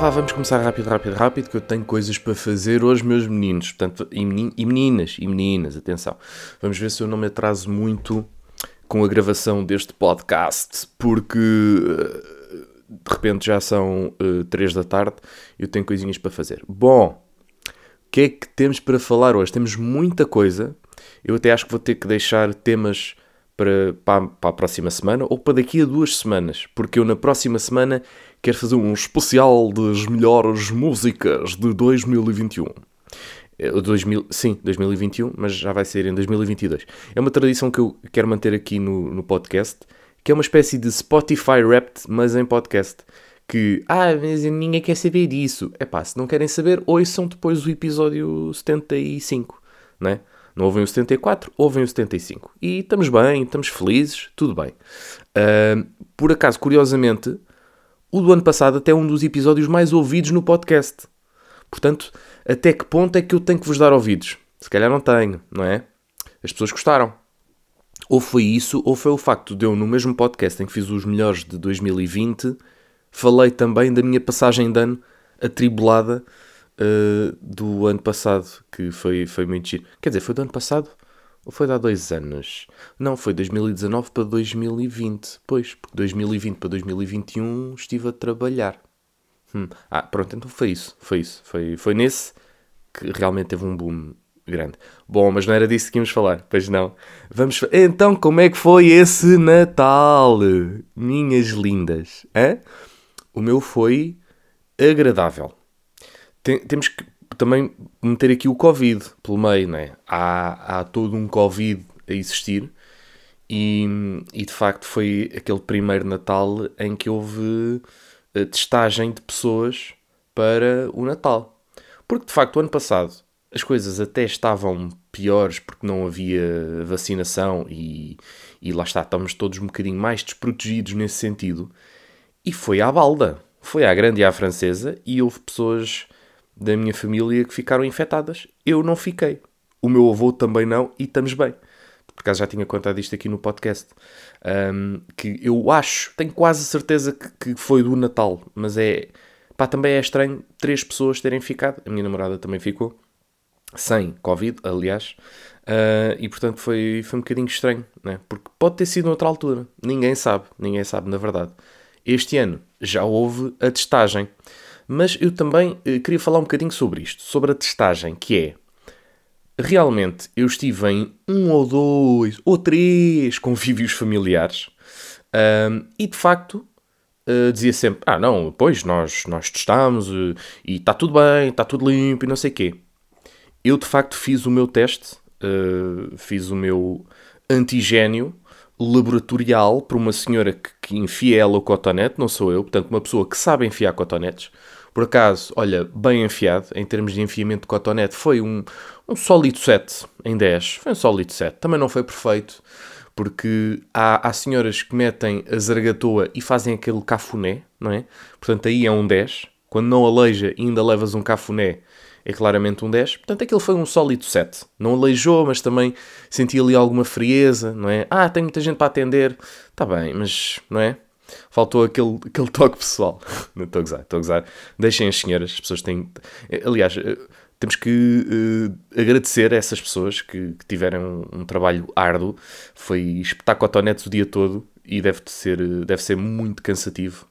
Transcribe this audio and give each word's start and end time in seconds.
Vá, 0.00 0.10
vamos 0.10 0.32
começar 0.32 0.58
rápido, 0.58 0.88
rápido, 0.88 1.14
rápido, 1.14 1.48
que 1.48 1.56
eu 1.56 1.60
tenho 1.60 1.84
coisas 1.84 2.18
para 2.18 2.34
fazer 2.34 2.84
hoje, 2.84 3.02
meus 3.04 3.26
meninos. 3.26 3.72
Portanto, 3.72 4.06
e, 4.12 4.24
menin- 4.26 4.52
e 4.56 4.66
meninas, 4.66 5.16
e 5.18 5.26
meninas, 5.26 5.76
atenção. 5.76 6.16
Vamos 6.60 6.78
ver 6.78 6.90
se 6.90 7.02
eu 7.02 7.06
não 7.08 7.16
me 7.16 7.26
atraso 7.26 7.70
muito 7.70 8.24
com 8.86 9.02
a 9.04 9.08
gravação 9.08 9.64
deste 9.64 9.94
podcast, 9.94 10.86
porque 10.98 11.38
eh, 11.38 12.56
de 12.88 13.10
repente 13.10 13.46
já 13.46 13.58
são 13.60 14.12
3 14.50 14.74
da 14.74 14.84
tarde 14.84 15.16
e 15.58 15.62
eu 15.62 15.68
tenho 15.68 15.84
coisinhas 15.84 16.18
para 16.18 16.30
fazer. 16.30 16.62
Bom, 16.68 17.24
o 17.66 17.72
que 18.10 18.20
é 18.20 18.28
que 18.28 18.48
temos 18.48 18.78
para 18.78 18.98
falar 18.98 19.34
hoje? 19.34 19.50
Temos 19.50 19.76
muita 19.76 20.24
coisa. 20.26 20.76
Eu 21.24 21.34
até 21.36 21.50
acho 21.52 21.64
que 21.64 21.70
vou 21.72 21.80
ter 21.80 21.94
que 21.96 22.06
deixar 22.06 22.54
temas 22.54 23.16
para, 23.56 23.94
para, 24.04 24.26
para 24.26 24.50
a 24.50 24.52
próxima 24.52 24.90
semana 24.90 25.24
ou 25.28 25.38
para 25.38 25.54
daqui 25.54 25.80
a 25.80 25.84
duas 25.86 26.18
semanas, 26.18 26.66
porque 26.74 26.98
eu 26.98 27.04
na 27.06 27.16
próxima 27.16 27.58
semana 27.58 28.02
quero 28.42 28.56
fazer 28.56 28.74
um 28.74 28.92
especial 28.92 29.72
das 29.72 30.06
melhores 30.06 30.70
músicas 30.70 31.56
de 31.56 31.72
2021. 31.74 32.66
É, 33.58 33.70
o 33.70 33.80
2000, 33.80 34.26
sim, 34.30 34.58
2021, 34.62 35.32
mas 35.36 35.54
já 35.54 35.72
vai 35.72 35.84
ser 35.84 36.06
em 36.06 36.14
2022. 36.14 36.86
É 37.14 37.20
uma 37.20 37.30
tradição 37.30 37.70
que 37.70 37.78
eu 37.78 37.96
quero 38.12 38.28
manter 38.28 38.52
aqui 38.52 38.78
no, 38.78 39.10
no 39.12 39.22
podcast, 39.22 39.78
que 40.22 40.30
é 40.30 40.34
uma 40.34 40.42
espécie 40.42 40.76
de 40.76 40.90
Spotify 40.92 41.62
Wrapped, 41.64 42.02
mas 42.08 42.36
em 42.36 42.44
podcast. 42.44 42.96
Que, 43.48 43.84
ah, 43.88 44.14
mas 44.20 44.42
ninguém 44.42 44.80
quer 44.80 44.96
saber 44.96 45.26
disso. 45.28 45.72
É 45.78 45.84
pá, 45.84 46.04
se 46.04 46.16
não 46.18 46.26
querem 46.26 46.48
saber, 46.48 46.82
ouçam 46.84 47.28
depois 47.28 47.64
o 47.64 47.70
episódio 47.70 48.52
75, 48.52 49.62
né? 50.00 50.20
Não 50.54 50.64
ouvem 50.64 50.82
o 50.82 50.86
74, 50.86 51.52
ouvem 51.56 51.84
o 51.84 51.86
75. 51.86 52.50
E 52.60 52.80
estamos 52.80 53.08
bem, 53.08 53.42
estamos 53.42 53.68
felizes, 53.68 54.30
tudo 54.34 54.54
bem. 54.54 54.72
Ah, 55.34 55.82
por 56.16 56.32
acaso, 56.32 56.58
curiosamente, 56.58 57.38
o 58.10 58.20
do 58.20 58.32
ano 58.32 58.42
passado 58.42 58.78
até 58.78 58.94
um 58.94 59.06
dos 59.06 59.22
episódios 59.22 59.66
mais 59.66 59.92
ouvidos 59.92 60.30
no 60.30 60.42
podcast. 60.42 61.06
Portanto, 61.70 62.12
até 62.48 62.72
que 62.72 62.84
ponto 62.84 63.16
é 63.16 63.22
que 63.22 63.34
eu 63.34 63.40
tenho 63.40 63.58
que 63.58 63.66
vos 63.66 63.78
dar 63.78 63.92
ouvidos? 63.92 64.38
Se 64.60 64.70
calhar 64.70 64.90
não 64.90 65.00
tenho, 65.00 65.40
não 65.50 65.64
é? 65.64 65.84
As 66.42 66.52
pessoas 66.52 66.70
gostaram. 66.70 67.12
Ou 68.08 68.20
foi 68.20 68.44
isso, 68.44 68.82
ou 68.84 68.94
foi 68.94 69.12
o 69.12 69.18
facto 69.18 69.54
de 69.54 69.66
eu, 69.66 69.74
no 69.74 69.86
mesmo 69.86 70.14
podcast 70.14 70.62
em 70.62 70.66
que 70.66 70.72
fiz 70.72 70.88
os 70.88 71.04
melhores 71.04 71.44
de 71.44 71.58
2020, 71.58 72.56
falei 73.10 73.50
também 73.50 73.92
da 73.92 74.02
minha 74.02 74.20
passagem 74.20 74.70
de 74.70 74.78
ano 74.78 75.02
atribulada 75.40 76.22
uh, 76.80 77.36
do 77.40 77.86
ano 77.86 78.00
passado, 78.00 78.46
que 78.70 78.90
foi, 78.90 79.26
foi 79.26 79.44
muito 79.44 79.68
giro. 79.68 79.84
Quer 80.00 80.10
dizer, 80.10 80.20
foi 80.20 80.34
do 80.34 80.42
ano 80.42 80.52
passado? 80.52 80.88
Ou 81.46 81.52
foi 81.52 81.68
de 81.68 81.72
há 81.74 81.78
dois 81.78 82.10
anos? 82.10 82.66
Não, 82.98 83.16
foi 83.16 83.32
2019 83.32 84.10
para 84.10 84.24
2020. 84.24 85.38
Pois, 85.46 85.76
porque 85.76 85.96
2020 85.96 86.56
para 86.56 86.70
2021 86.70 87.74
estive 87.74 88.08
a 88.08 88.12
trabalhar. 88.12 88.82
Hum. 89.54 89.68
Ah, 89.88 90.02
pronto, 90.02 90.34
então 90.34 90.50
foi 90.50 90.72
isso. 90.72 90.96
Foi 90.98 91.20
isso. 91.20 91.40
Foi, 91.44 91.76
foi 91.76 91.94
nesse 91.94 92.32
que 92.92 93.12
realmente 93.14 93.46
teve 93.46 93.64
um 93.64 93.76
boom 93.76 94.14
grande. 94.44 94.72
Bom, 95.08 95.30
mas 95.30 95.46
não 95.46 95.54
era 95.54 95.68
disso 95.68 95.92
que 95.92 95.98
íamos 95.98 96.10
falar, 96.10 96.44
pois 96.50 96.68
não. 96.68 96.96
Vamos. 97.30 97.62
Então, 97.72 98.16
como 98.16 98.40
é 98.40 98.50
que 98.50 98.58
foi 98.58 98.88
esse 98.88 99.38
Natal? 99.38 100.40
Minhas 100.96 101.50
lindas. 101.50 102.26
Hã? 102.34 102.58
O 103.32 103.40
meu 103.40 103.60
foi 103.60 104.18
agradável. 104.76 105.52
Tem, 106.42 106.58
temos 106.58 106.88
que 106.88 107.04
também 107.36 107.74
meter 108.02 108.30
aqui 108.30 108.48
o 108.48 108.54
Covid 108.54 109.04
pelo 109.22 109.38
meio, 109.38 109.68
não 109.68 109.78
é? 109.78 109.92
Há, 110.06 110.80
há 110.80 110.84
todo 110.84 111.16
um 111.16 111.28
Covid 111.28 111.84
a 112.08 112.12
existir 112.12 112.70
e, 113.48 113.86
e 114.32 114.44
de 114.44 114.52
facto 114.52 114.84
foi 114.84 115.30
aquele 115.36 115.60
primeiro 115.60 116.06
Natal 116.06 116.68
em 116.78 116.96
que 116.96 117.08
houve 117.08 117.80
a 118.34 118.44
testagem 118.44 119.12
de 119.12 119.22
pessoas 119.22 119.94
para 120.34 120.90
o 120.92 121.04
Natal. 121.04 121.60
Porque 122.06 122.26
de 122.26 122.32
facto 122.32 122.56
o 122.56 122.60
ano 122.60 122.68
passado 122.68 123.14
as 123.52 123.62
coisas 123.62 124.00
até 124.00 124.24
estavam 124.24 124.90
piores 125.10 125.58
porque 125.58 125.86
não 125.86 126.06
havia 126.06 126.84
vacinação 126.84 127.66
e, 127.70 128.18
e 128.60 128.72
lá 128.72 128.84
está, 128.84 129.00
estamos 129.00 129.32
todos 129.32 129.58
um 129.58 129.66
bocadinho 129.66 129.98
mais 129.98 130.22
desprotegidos 130.22 130.92
nesse 130.92 131.14
sentido. 131.14 131.70
E 132.44 132.52
foi 132.52 132.80
à 132.80 132.92
balda, 132.92 133.38
foi 133.60 133.86
à 133.86 133.94
grande 133.94 134.20
e 134.20 134.24
à 134.24 134.30
francesa 134.30 135.00
e 135.06 135.22
houve 135.22 135.40
pessoas 135.40 136.06
da 136.56 136.76
minha 136.76 136.94
família 136.94 137.44
que 137.44 137.54
ficaram 137.54 137.84
infectadas. 137.84 138.46
Eu 138.64 138.82
não 138.82 138.96
fiquei. 138.96 139.40
O 139.82 139.88
meu 139.88 140.10
avô 140.10 140.32
também 140.32 140.64
não 140.64 140.92
e 140.98 141.04
estamos 141.04 141.34
bem. 141.34 141.54
Por 142.14 142.20
acaso 142.20 142.38
já 142.38 142.46
tinha 142.46 142.64
contado 142.64 142.98
isto 142.98 143.14
aqui 143.14 143.28
no 143.28 143.38
podcast. 143.38 143.88
Um, 144.44 145.00
que 145.16 145.38
eu 145.42 145.70
acho, 145.70 146.14
tenho 146.16 146.32
quase 146.32 146.64
certeza 146.64 147.12
que, 147.12 147.28
que, 147.54 147.60
foi 147.60 147.82
do 147.82 147.94
Natal, 147.94 148.42
mas 148.54 148.78
é. 148.78 149.08
Pá, 149.56 149.66
também 149.66 149.92
é 149.92 150.00
estranho 150.00 150.44
três 150.58 150.82
pessoas 150.82 151.20
terem 151.20 151.40
ficado. 151.40 151.82
A 151.86 151.90
minha 151.90 152.02
namorada 152.02 152.38
também 152.38 152.58
ficou. 152.58 152.98
Sem 153.74 154.12
Covid, 154.22 154.58
aliás. 154.62 155.16
Uh, 155.62 156.14
e 156.18 156.28
portanto 156.28 156.58
foi, 156.58 157.02
foi 157.04 157.18
um 157.18 157.22
bocadinho 157.22 157.46
estranho, 157.46 157.84
né? 158.04 158.20
porque 158.28 158.48
pode 158.56 158.76
ter 158.76 158.86
sido 158.86 159.06
noutra 159.06 159.26
altura. 159.26 159.66
Ninguém 159.84 160.14
sabe, 160.14 160.44
ninguém 160.58 160.84
sabe 160.84 161.10
na 161.10 161.16
verdade. 161.16 161.52
Este 162.04 162.36
ano 162.36 162.60
já 162.80 163.04
houve 163.04 163.54
a 163.60 163.70
testagem. 163.70 164.28
Mas 164.88 165.18
eu 165.20 165.32
também 165.32 165.78
eh, 165.84 165.98
queria 165.98 166.20
falar 166.20 166.38
um 166.38 166.42
bocadinho 166.42 166.70
sobre 166.70 167.02
isto, 167.02 167.22
sobre 167.22 167.52
a 167.52 167.54
testagem, 167.54 168.14
que 168.14 168.38
é 168.38 168.54
realmente 169.58 170.28
eu 170.36 170.46
estive 170.46 170.88
em 170.88 171.14
um 171.26 171.50
ou 171.50 171.66
dois 171.66 172.38
ou 172.44 172.58
três 172.58 173.38
convívios 173.38 173.92
familiares 173.92 174.68
um, 175.70 175.86
e 175.98 176.06
de 176.06 176.16
facto 176.16 176.66
uh, 177.26 177.52
dizia 177.52 177.72
sempre: 177.72 178.00
Ah, 178.06 178.18
não, 178.18 178.54
pois 178.56 178.84
nós, 178.84 179.24
nós 179.26 179.50
testámos 179.50 180.08
uh, 180.08 180.34
e 180.64 180.76
está 180.76 180.94
tudo 180.94 181.14
bem, 181.14 181.48
está 181.48 181.64
tudo 181.64 181.88
limpo 181.88 182.24
e 182.24 182.28
não 182.28 182.36
sei 182.36 182.50
o 182.50 182.54
quê. 182.54 182.74
Eu 183.64 183.76
de 183.76 183.86
facto 183.86 184.16
fiz 184.16 184.46
o 184.46 184.50
meu 184.50 184.66
teste, 184.66 185.16
uh, 185.42 186.16
fiz 186.16 186.50
o 186.50 186.56
meu 186.56 187.04
antigênio 187.50 188.34
laboratorial 188.78 189.80
para 189.80 189.96
uma 189.96 190.12
senhora 190.12 190.52
que, 190.52 190.70
que 190.82 190.96
enfia 190.96 191.40
ela 191.40 191.56
o 191.56 191.62
cotonete, 191.62 192.18
não 192.18 192.28
sou 192.28 192.52
eu, 192.52 192.62
portanto, 192.62 192.88
uma 192.90 193.00
pessoa 193.00 193.28
que 193.28 193.36
sabe 193.36 193.66
enfiar 193.66 193.92
cotonetes. 193.94 194.50
Por 194.96 195.02
acaso, 195.02 195.52
olha, 195.56 195.84
bem 195.94 196.24
enfiado, 196.24 196.68
em 196.74 196.82
termos 196.82 197.12
de 197.12 197.20
enfiamento 197.20 197.60
de 197.60 197.66
cotonete, 197.66 198.14
foi 198.14 198.40
um, 198.40 198.64
um 199.06 199.14
sólido 199.14 199.58
7 199.58 200.06
em 200.24 200.38
10. 200.38 200.76
Foi 200.76 200.92
um 200.92 200.94
sólido 200.94 201.34
7. 201.34 201.58
Também 201.60 201.78
não 201.78 201.86
foi 201.86 202.02
perfeito, 202.02 202.62
porque 203.14 203.82
há, 203.92 204.26
há 204.26 204.32
senhoras 204.32 204.82
que 204.82 204.94
metem 204.94 205.44
a 205.52 205.58
zargatoa 205.58 206.30
e 206.34 206.40
fazem 206.40 206.72
aquele 206.72 207.02
cafuné, 207.02 207.60
não 207.78 207.92
é? 207.92 208.06
Portanto, 208.40 208.68
aí 208.68 208.86
é 208.86 208.90
um 208.90 209.06
10. 209.06 209.44
Quando 209.68 209.86
não 209.86 210.06
aleija 210.06 210.54
e 210.56 210.62
ainda 210.62 210.82
levas 210.82 211.14
um 211.14 211.20
cafuné, 211.20 211.80
é 212.24 212.32
claramente 212.32 212.82
um 212.82 212.90
10. 212.90 213.18
Portanto, 213.18 213.42
aquele 213.42 213.60
foi 213.60 213.74
um 213.74 213.84
sólido 213.84 214.24
7. 214.24 214.64
Não 214.78 214.94
aleijou, 214.94 215.44
mas 215.44 215.60
também 215.60 215.92
senti 216.30 216.58
ali 216.58 216.74
alguma 216.74 217.04
frieza, 217.04 217.74
não 217.74 217.90
é? 217.90 218.06
Ah, 218.08 218.30
tem 218.30 218.42
muita 218.42 218.62
gente 218.62 218.78
para 218.78 218.86
atender. 218.86 219.36
Está 219.70 219.84
bem, 219.84 220.14
mas, 220.14 220.58
não 220.70 220.80
é? 220.80 220.96
Faltou 221.50 221.84
aquele, 221.84 222.18
aquele 222.26 222.48
toque 222.50 222.78
pessoal. 222.78 223.20
Não 223.54 223.64
estou 223.64 223.80
a 223.80 223.82
gozar, 223.82 224.00
estou 224.00 224.16
a 224.18 224.20
gozar. 224.20 224.44
Deixem 224.78 225.08
as 225.08 225.16
senhoras, 225.16 225.52
as 225.52 225.60
pessoas 225.60 225.82
têm. 225.82 226.10
Aliás, 226.64 226.94
temos 227.58 227.76
que 227.76 228.26
uh, 228.28 229.00
agradecer 229.00 229.52
a 229.54 229.56
essas 229.56 229.80
pessoas 229.80 230.20
que, 230.20 230.52
que 230.52 230.66
tiveram 230.66 231.28
um, 231.32 231.40
um, 231.40 231.44
trabalho 231.44 231.86
árduo. 231.96 232.36
Foi 232.74 233.00
espetar 233.00 233.56
cotonetes 233.56 234.04
o 234.06 234.10
dia 234.10 234.26
todo 234.26 234.66
e 234.84 235.00
deve 235.00 235.22
ser, 235.26 235.58
deve 235.84 236.02
ser 236.02 236.16
muito 236.16 236.62
cansativo 236.62 237.26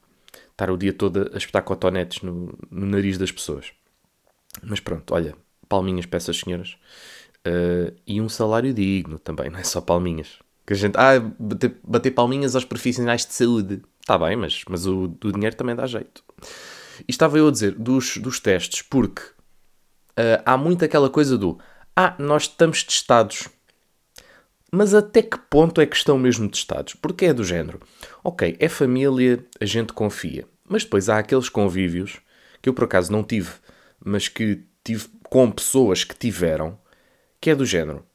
estar 0.51 0.71
o 0.71 0.77
dia 0.77 0.93
todo 0.93 1.29
a 1.33 1.37
espetar 1.37 1.63
cotonetes 1.63 2.21
no, 2.21 2.57
no 2.71 2.85
nariz 2.85 3.17
das 3.17 3.31
pessoas. 3.31 3.71
Mas 4.63 4.79
pronto, 4.79 5.13
olha, 5.13 5.35
palminhas 5.67 6.05
para 6.05 6.17
essas 6.17 6.39
senhoras. 6.39 6.77
Uh, 7.45 7.93
e 8.07 8.19
um 8.19 8.29
salário 8.29 8.73
digno 8.73 9.19
também, 9.19 9.49
não 9.49 9.59
é 9.59 9.63
só 9.63 9.81
palminhas. 9.81 10.39
Que 10.65 10.73
a 10.73 10.75
gente, 10.75 10.97
ah, 10.97 11.19
bater, 11.37 11.77
bater 11.83 12.11
palminhas 12.11 12.55
aos 12.55 12.65
profissionais 12.65 13.25
de 13.25 13.33
saúde. 13.33 13.83
Está 14.05 14.19
bem, 14.19 14.35
mas, 14.35 14.63
mas 14.69 14.85
o, 14.85 15.05
o 15.05 15.31
dinheiro 15.31 15.55
também 15.55 15.75
dá 15.75 15.87
jeito. 15.87 16.23
E 16.99 17.05
estava 17.09 17.39
eu 17.39 17.47
a 17.47 17.51
dizer 17.51 17.71
dos, 17.71 18.17
dos 18.17 18.39
testes, 18.39 18.83
porque 18.83 19.23
uh, 19.23 20.43
há 20.45 20.55
muito 20.55 20.85
aquela 20.85 21.09
coisa 21.09 21.35
do 21.35 21.57
ah, 21.95 22.13
nós 22.19 22.43
estamos 22.43 22.83
testados. 22.83 23.49
Mas 24.71 24.93
até 24.93 25.23
que 25.23 25.39
ponto 25.49 25.81
é 25.81 25.87
que 25.87 25.95
estão 25.95 26.19
mesmo 26.19 26.47
testados? 26.47 26.93
Porque 26.93 27.25
é 27.25 27.33
do 27.33 27.43
género. 27.43 27.79
Ok, 28.23 28.55
é 28.59 28.69
família, 28.69 29.43
a 29.59 29.65
gente 29.65 29.91
confia. 29.91 30.47
Mas 30.69 30.83
depois 30.83 31.09
há 31.09 31.17
aqueles 31.17 31.49
convívios 31.49 32.19
que 32.61 32.69
eu 32.69 32.75
por 32.75 32.83
acaso 32.83 33.11
não 33.11 33.23
tive, 33.23 33.53
mas 34.03 34.27
que 34.27 34.63
tive 34.83 35.07
com 35.23 35.49
pessoas 35.49 36.03
que 36.03 36.15
tiveram, 36.15 36.77
que 37.41 37.49
é 37.49 37.55
do 37.55 37.65
género. 37.65 38.05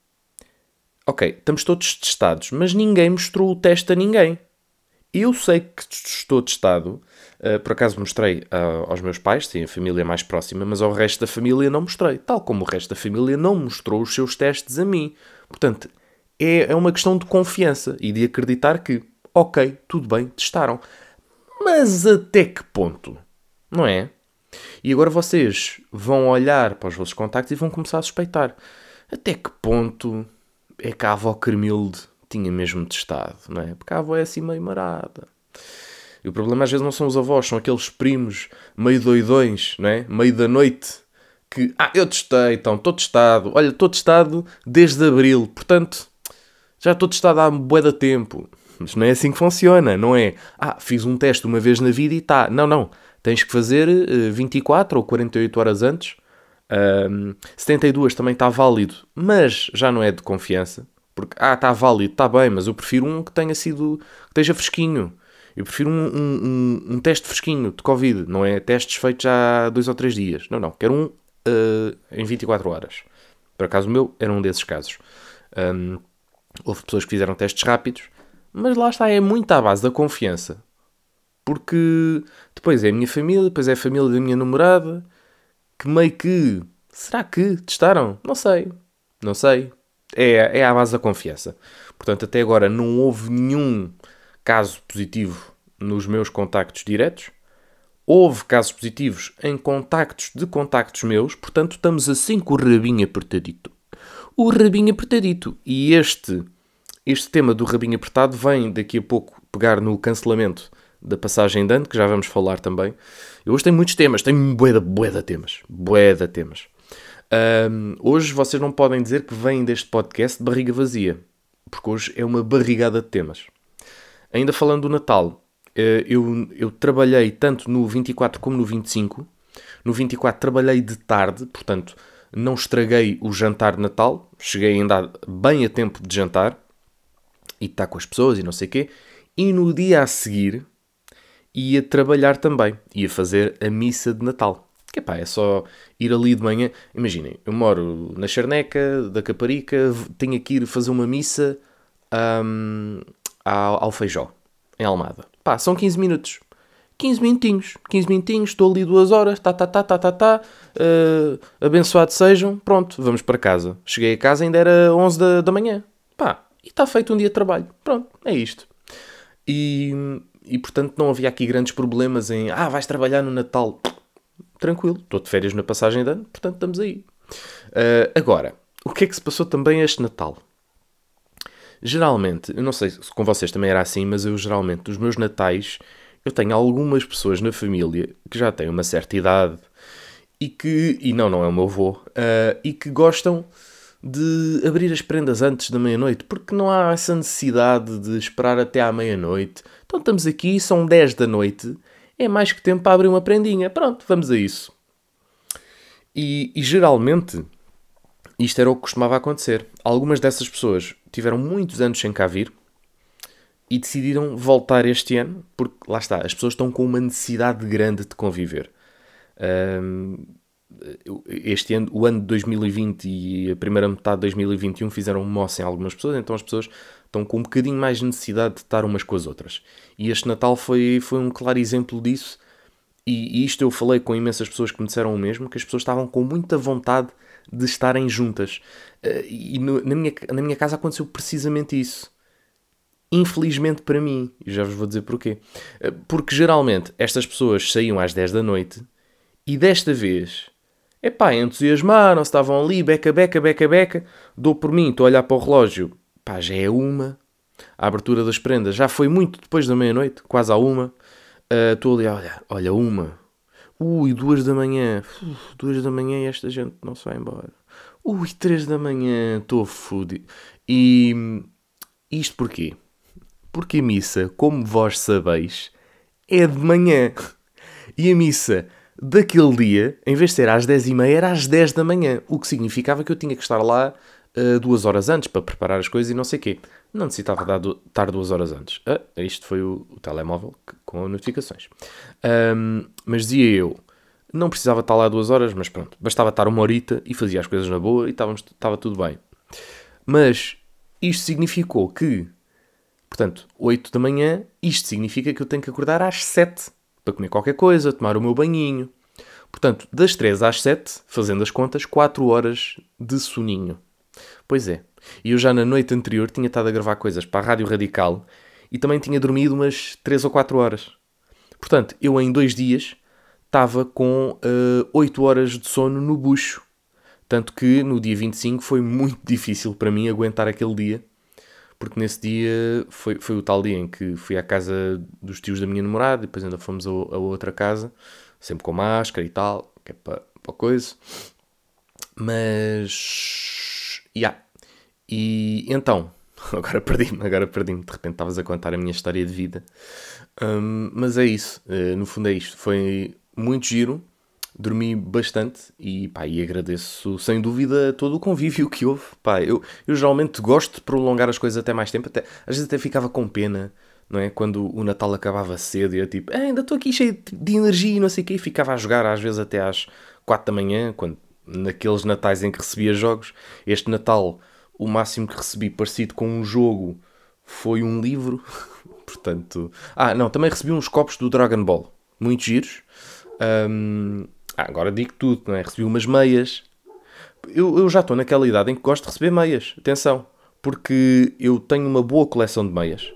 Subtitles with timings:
[1.04, 4.38] Ok, estamos todos testados, mas ninguém mostrou o teste a ninguém.
[5.12, 7.00] Eu sei que estou testado,
[7.40, 10.92] uh, por acaso mostrei uh, aos meus pais, sim, a família mais próxima, mas ao
[10.92, 14.36] resto da família não mostrei, tal como o resto da família não mostrou os seus
[14.36, 15.14] testes a mim.
[15.48, 15.88] Portanto,
[16.38, 19.02] é, é uma questão de confiança e de acreditar que,
[19.34, 20.78] ok, tudo bem, testaram.
[21.60, 23.18] Mas até que ponto?
[23.70, 24.10] Não é?
[24.82, 28.56] E agora vocês vão olhar para os vossos contactos e vão começar a suspeitar.
[29.12, 30.24] Até que ponto
[30.78, 31.34] é que a avó
[32.30, 33.74] tinha mesmo testado, não é?
[33.74, 35.28] Porque a avó é assim meio marada.
[36.22, 39.88] E o problema às vezes não são os avós, são aqueles primos meio doidões, não
[39.88, 40.06] é?
[40.08, 41.00] Meio da noite,
[41.50, 43.50] que, ah, eu testei, então, estou testado.
[43.54, 46.06] Olha, estou testado desde abril, portanto,
[46.78, 48.48] já estou testado há bué de tempo.
[48.78, 50.34] Mas não é assim que funciona, não é?
[50.58, 52.48] Ah, fiz um teste uma vez na vida e está.
[52.48, 52.90] Não, não.
[53.22, 53.86] Tens que fazer
[54.32, 56.16] 24 ou 48 horas antes.
[57.10, 60.86] Um, 72 também está válido, mas já não é de confiança.
[61.14, 64.54] Porque, ah, está válido, está bem, mas eu prefiro um que tenha sido, que esteja
[64.54, 65.12] fresquinho.
[65.56, 69.68] Eu prefiro um, um, um, um teste fresquinho de Covid, não é testes feitos há
[69.68, 70.48] dois ou três dias.
[70.50, 73.02] Não, não, quero um uh, em 24 horas.
[73.56, 74.98] Por acaso o meu era um desses casos.
[75.56, 75.98] Um,
[76.64, 78.04] houve pessoas que fizeram testes rápidos,
[78.52, 80.62] mas lá está, é muito à base da confiança.
[81.44, 82.22] Porque
[82.54, 85.04] depois é a minha família, depois é a família da minha namorada,
[85.78, 86.62] que meio que.
[86.90, 88.18] Será que testaram?
[88.24, 88.70] Não sei.
[89.22, 89.72] Não sei.
[90.14, 91.56] É, é à base da confiança.
[91.96, 93.90] Portanto, até agora não houve nenhum
[94.44, 97.30] caso positivo nos meus contactos diretos.
[98.06, 103.70] Houve casos positivos em contactos de contactos meus, portanto, estamos assim com o rabinho apertadito.
[104.36, 105.56] O rabinho apertadito.
[105.64, 106.42] E este,
[107.06, 110.70] este tema do rabinho apertado vem daqui a pouco pegar no cancelamento
[111.00, 112.94] da passagem de ano, que já vamos falar também.
[113.44, 115.60] Eu hoje tenho muitos temas, tenho bué de, temas.
[115.68, 116.66] Bué de temas.
[117.32, 121.20] Um, hoje vocês não podem dizer que vêm deste podcast de barriga vazia,
[121.70, 123.46] porque hoje é uma barrigada de temas.
[124.32, 125.44] Ainda falando do Natal,
[125.74, 129.26] eh, eu, eu trabalhei tanto no 24 como no 25.
[129.84, 131.96] No 24 trabalhei de tarde, portanto
[132.34, 136.56] não estraguei o jantar de Natal, cheguei ainda bem a tempo de jantar
[137.60, 138.90] e estar com as pessoas e não sei o quê.
[139.36, 140.66] E no dia a seguir
[141.54, 144.69] ia trabalhar também, ia fazer a missa de Natal.
[144.92, 145.64] Que pá, é só
[145.98, 146.70] ir ali de manhã.
[146.94, 151.58] Imaginem, eu moro na Charneca, da Caparica, tenho que ir fazer uma missa
[152.44, 153.00] um,
[153.44, 154.32] ao, ao Feijó,
[154.78, 155.25] em Almada.
[155.44, 156.40] Pá, são 15 minutos.
[156.98, 160.42] 15 minutinhos, 15 minutinhos, estou ali duas horas, tá, tá, tá, tá, tá, tá,
[160.76, 163.78] uh, abençoados sejam, pronto, vamos para casa.
[163.87, 165.82] Cheguei a casa ainda era 11 da, da manhã.
[166.14, 167.66] Pá, e está feito um dia de trabalho.
[167.82, 168.69] Pronto, é isto.
[169.48, 169.94] E,
[170.44, 173.81] e portanto não havia aqui grandes problemas em, ah, vais trabalhar no Natal
[174.60, 177.04] tranquilo, estou de férias na passagem de ano, portanto estamos aí.
[177.68, 178.54] Uh, agora,
[178.84, 180.36] o que é que se passou também este Natal?
[181.82, 185.16] Geralmente, eu não sei se com vocês também era assim, mas eu geralmente, dos meus
[185.16, 185.78] natais,
[186.24, 189.58] eu tenho algumas pessoas na família que já têm uma certa idade
[190.38, 193.44] e que, e não, não é o meu avô, uh, e que gostam
[194.02, 198.80] de abrir as prendas antes da meia-noite, porque não há essa necessidade de esperar até
[198.80, 199.62] à meia-noite.
[199.84, 201.76] Então estamos aqui, são 10 da noite,
[202.20, 203.70] é mais que tempo para abrir uma prendinha.
[203.70, 204.70] Pronto, vamos a isso.
[206.14, 207.43] E, e, geralmente
[208.38, 209.67] isto era o que costumava acontecer.
[209.82, 212.52] Algumas dessas pessoas tiveram muitos anos sem cá vir
[213.70, 218.05] e decidiram voltar este ano, porque lá está, as pessoas estão com uma necessidade grande
[218.05, 218.70] de conviver.
[219.82, 220.19] Um,
[221.26, 225.64] este ano, o ano de 2020 e a primeira metade de 2021 fizeram moça em
[225.64, 226.69] algumas pessoas, então as pessoas
[227.10, 229.62] estão com um bocadinho mais necessidade de estar umas com as outras.
[229.99, 232.38] E este Natal foi, foi um claro exemplo disso.
[233.06, 235.64] E, e isto eu falei com imensas pessoas que me disseram o mesmo, que as
[235.64, 237.08] pessoas estavam com muita vontade
[237.52, 238.61] de estarem juntas.
[239.04, 242.11] Uh, e no, na, minha, na minha casa aconteceu precisamente isso.
[243.12, 245.38] Infelizmente para mim, e já vos vou dizer porquê.
[245.85, 248.85] Uh, porque geralmente estas pessoas saíam às 10 da noite
[249.44, 250.50] e desta vez
[251.02, 254.04] Epá, entusiasmaram-se, estavam ali, beca, beca, beca, beca.
[254.37, 255.96] Dou por mim, estou a olhar para o relógio.
[256.30, 257.18] Pá, já é uma.
[257.76, 260.94] A abertura das prendas já foi muito depois da meia-noite, quase à uma.
[261.50, 263.18] Ah, estou uh, ali a olhar, olha, uma.
[263.80, 265.02] Ui, duas da manhã.
[265.20, 267.49] Uf, duas da manhã e esta gente não se vai embora.
[268.04, 270.25] Ui, três da manhã, estou fodido.
[270.68, 271.42] E
[272.08, 272.76] isto porquê?
[273.50, 275.72] Porque a missa, como vós sabeis,
[276.28, 277.12] é de manhã.
[277.99, 278.68] E a missa
[279.02, 282.46] daquele dia, em vez de ser às 10h30, era às 10 da manhã, o que
[282.46, 283.94] significava que eu tinha que estar lá
[284.37, 286.58] uh, duas horas antes para preparar as coisas e não sei o quê.
[286.92, 288.80] Não necessitava dar estar duas horas antes.
[288.87, 291.68] Ah, isto foi o, o telemóvel que, com notificações.
[292.56, 293.78] Um, mas dizia eu,
[294.32, 297.46] não precisava estar lá duas horas, mas pronto, bastava estar uma horita e fazia as
[297.46, 299.18] coisas na boa e estávamos, estava tudo bem.
[300.06, 300.56] Mas
[301.00, 302.26] isto significou que,
[303.08, 306.70] portanto, 8 da manhã, isto significa que eu tenho que acordar às 7
[307.04, 308.88] para comer qualquer coisa, tomar o meu banhinho.
[309.50, 313.78] Portanto, das 3 às 7, fazendo as contas, 4 horas de soninho.
[314.50, 314.83] Pois é.
[315.25, 318.26] E eu já na noite anterior tinha estado a gravar coisas para a Rádio Radical
[318.73, 320.90] e também tinha dormido umas 3 ou 4 horas.
[321.61, 322.97] Portanto, eu em dois dias
[323.47, 326.62] estava com uh, 8 horas de sono no bucho.
[327.28, 331.04] Tanto que no dia 25 foi muito difícil para mim aguentar aquele dia,
[331.78, 335.61] porque nesse dia foi, foi o tal dia em que fui à casa dos tios
[335.61, 337.92] da minha namorada, e depois ainda fomos a, a outra casa,
[338.40, 340.97] sempre com máscara e tal, que é para, para coisa.
[342.16, 343.79] Mas.
[344.17, 344.38] Yeah.
[345.09, 346.11] E então,
[346.52, 347.85] agora perdi-me, agora perdi-me.
[347.85, 349.64] De repente estavas a contar a minha história de vida.
[350.40, 352.57] Um, mas é isso, uh, no fundo é isto.
[352.57, 354.02] Foi muito giro,
[354.59, 359.02] dormi bastante e, pá, e agradeço sem dúvida todo o convívio que houve.
[359.23, 362.64] Pá, eu, eu geralmente gosto de prolongar as coisas até mais tempo, até, às vezes
[362.64, 363.73] até ficava com pena.
[364.09, 364.29] Não é?
[364.29, 367.97] Quando o Natal acabava cedo e eu tipo, ah, ainda estou aqui cheio de energia
[367.97, 369.87] e não sei o quê, e ficava a jogar às vezes até às
[370.26, 371.17] 4 da manhã, quando
[371.50, 373.33] naqueles natais em que recebia jogos.
[373.66, 374.40] Este Natal,
[374.78, 376.99] o máximo que recebi parecido com um jogo
[377.45, 378.42] foi um livro.
[379.04, 379.71] Portanto.
[379.97, 381.92] Ah, não, também recebi uns copos do Dragon Ball.
[382.19, 382.83] Muito giros.
[383.69, 384.26] Um,
[384.57, 385.62] ah, agora digo tudo, não é?
[385.62, 386.62] Recebi umas meias.
[387.49, 389.75] Eu, eu já estou naquela idade em que gosto de receber meias.
[389.78, 390.26] Atenção.
[390.62, 393.12] Porque eu tenho uma boa coleção de meias.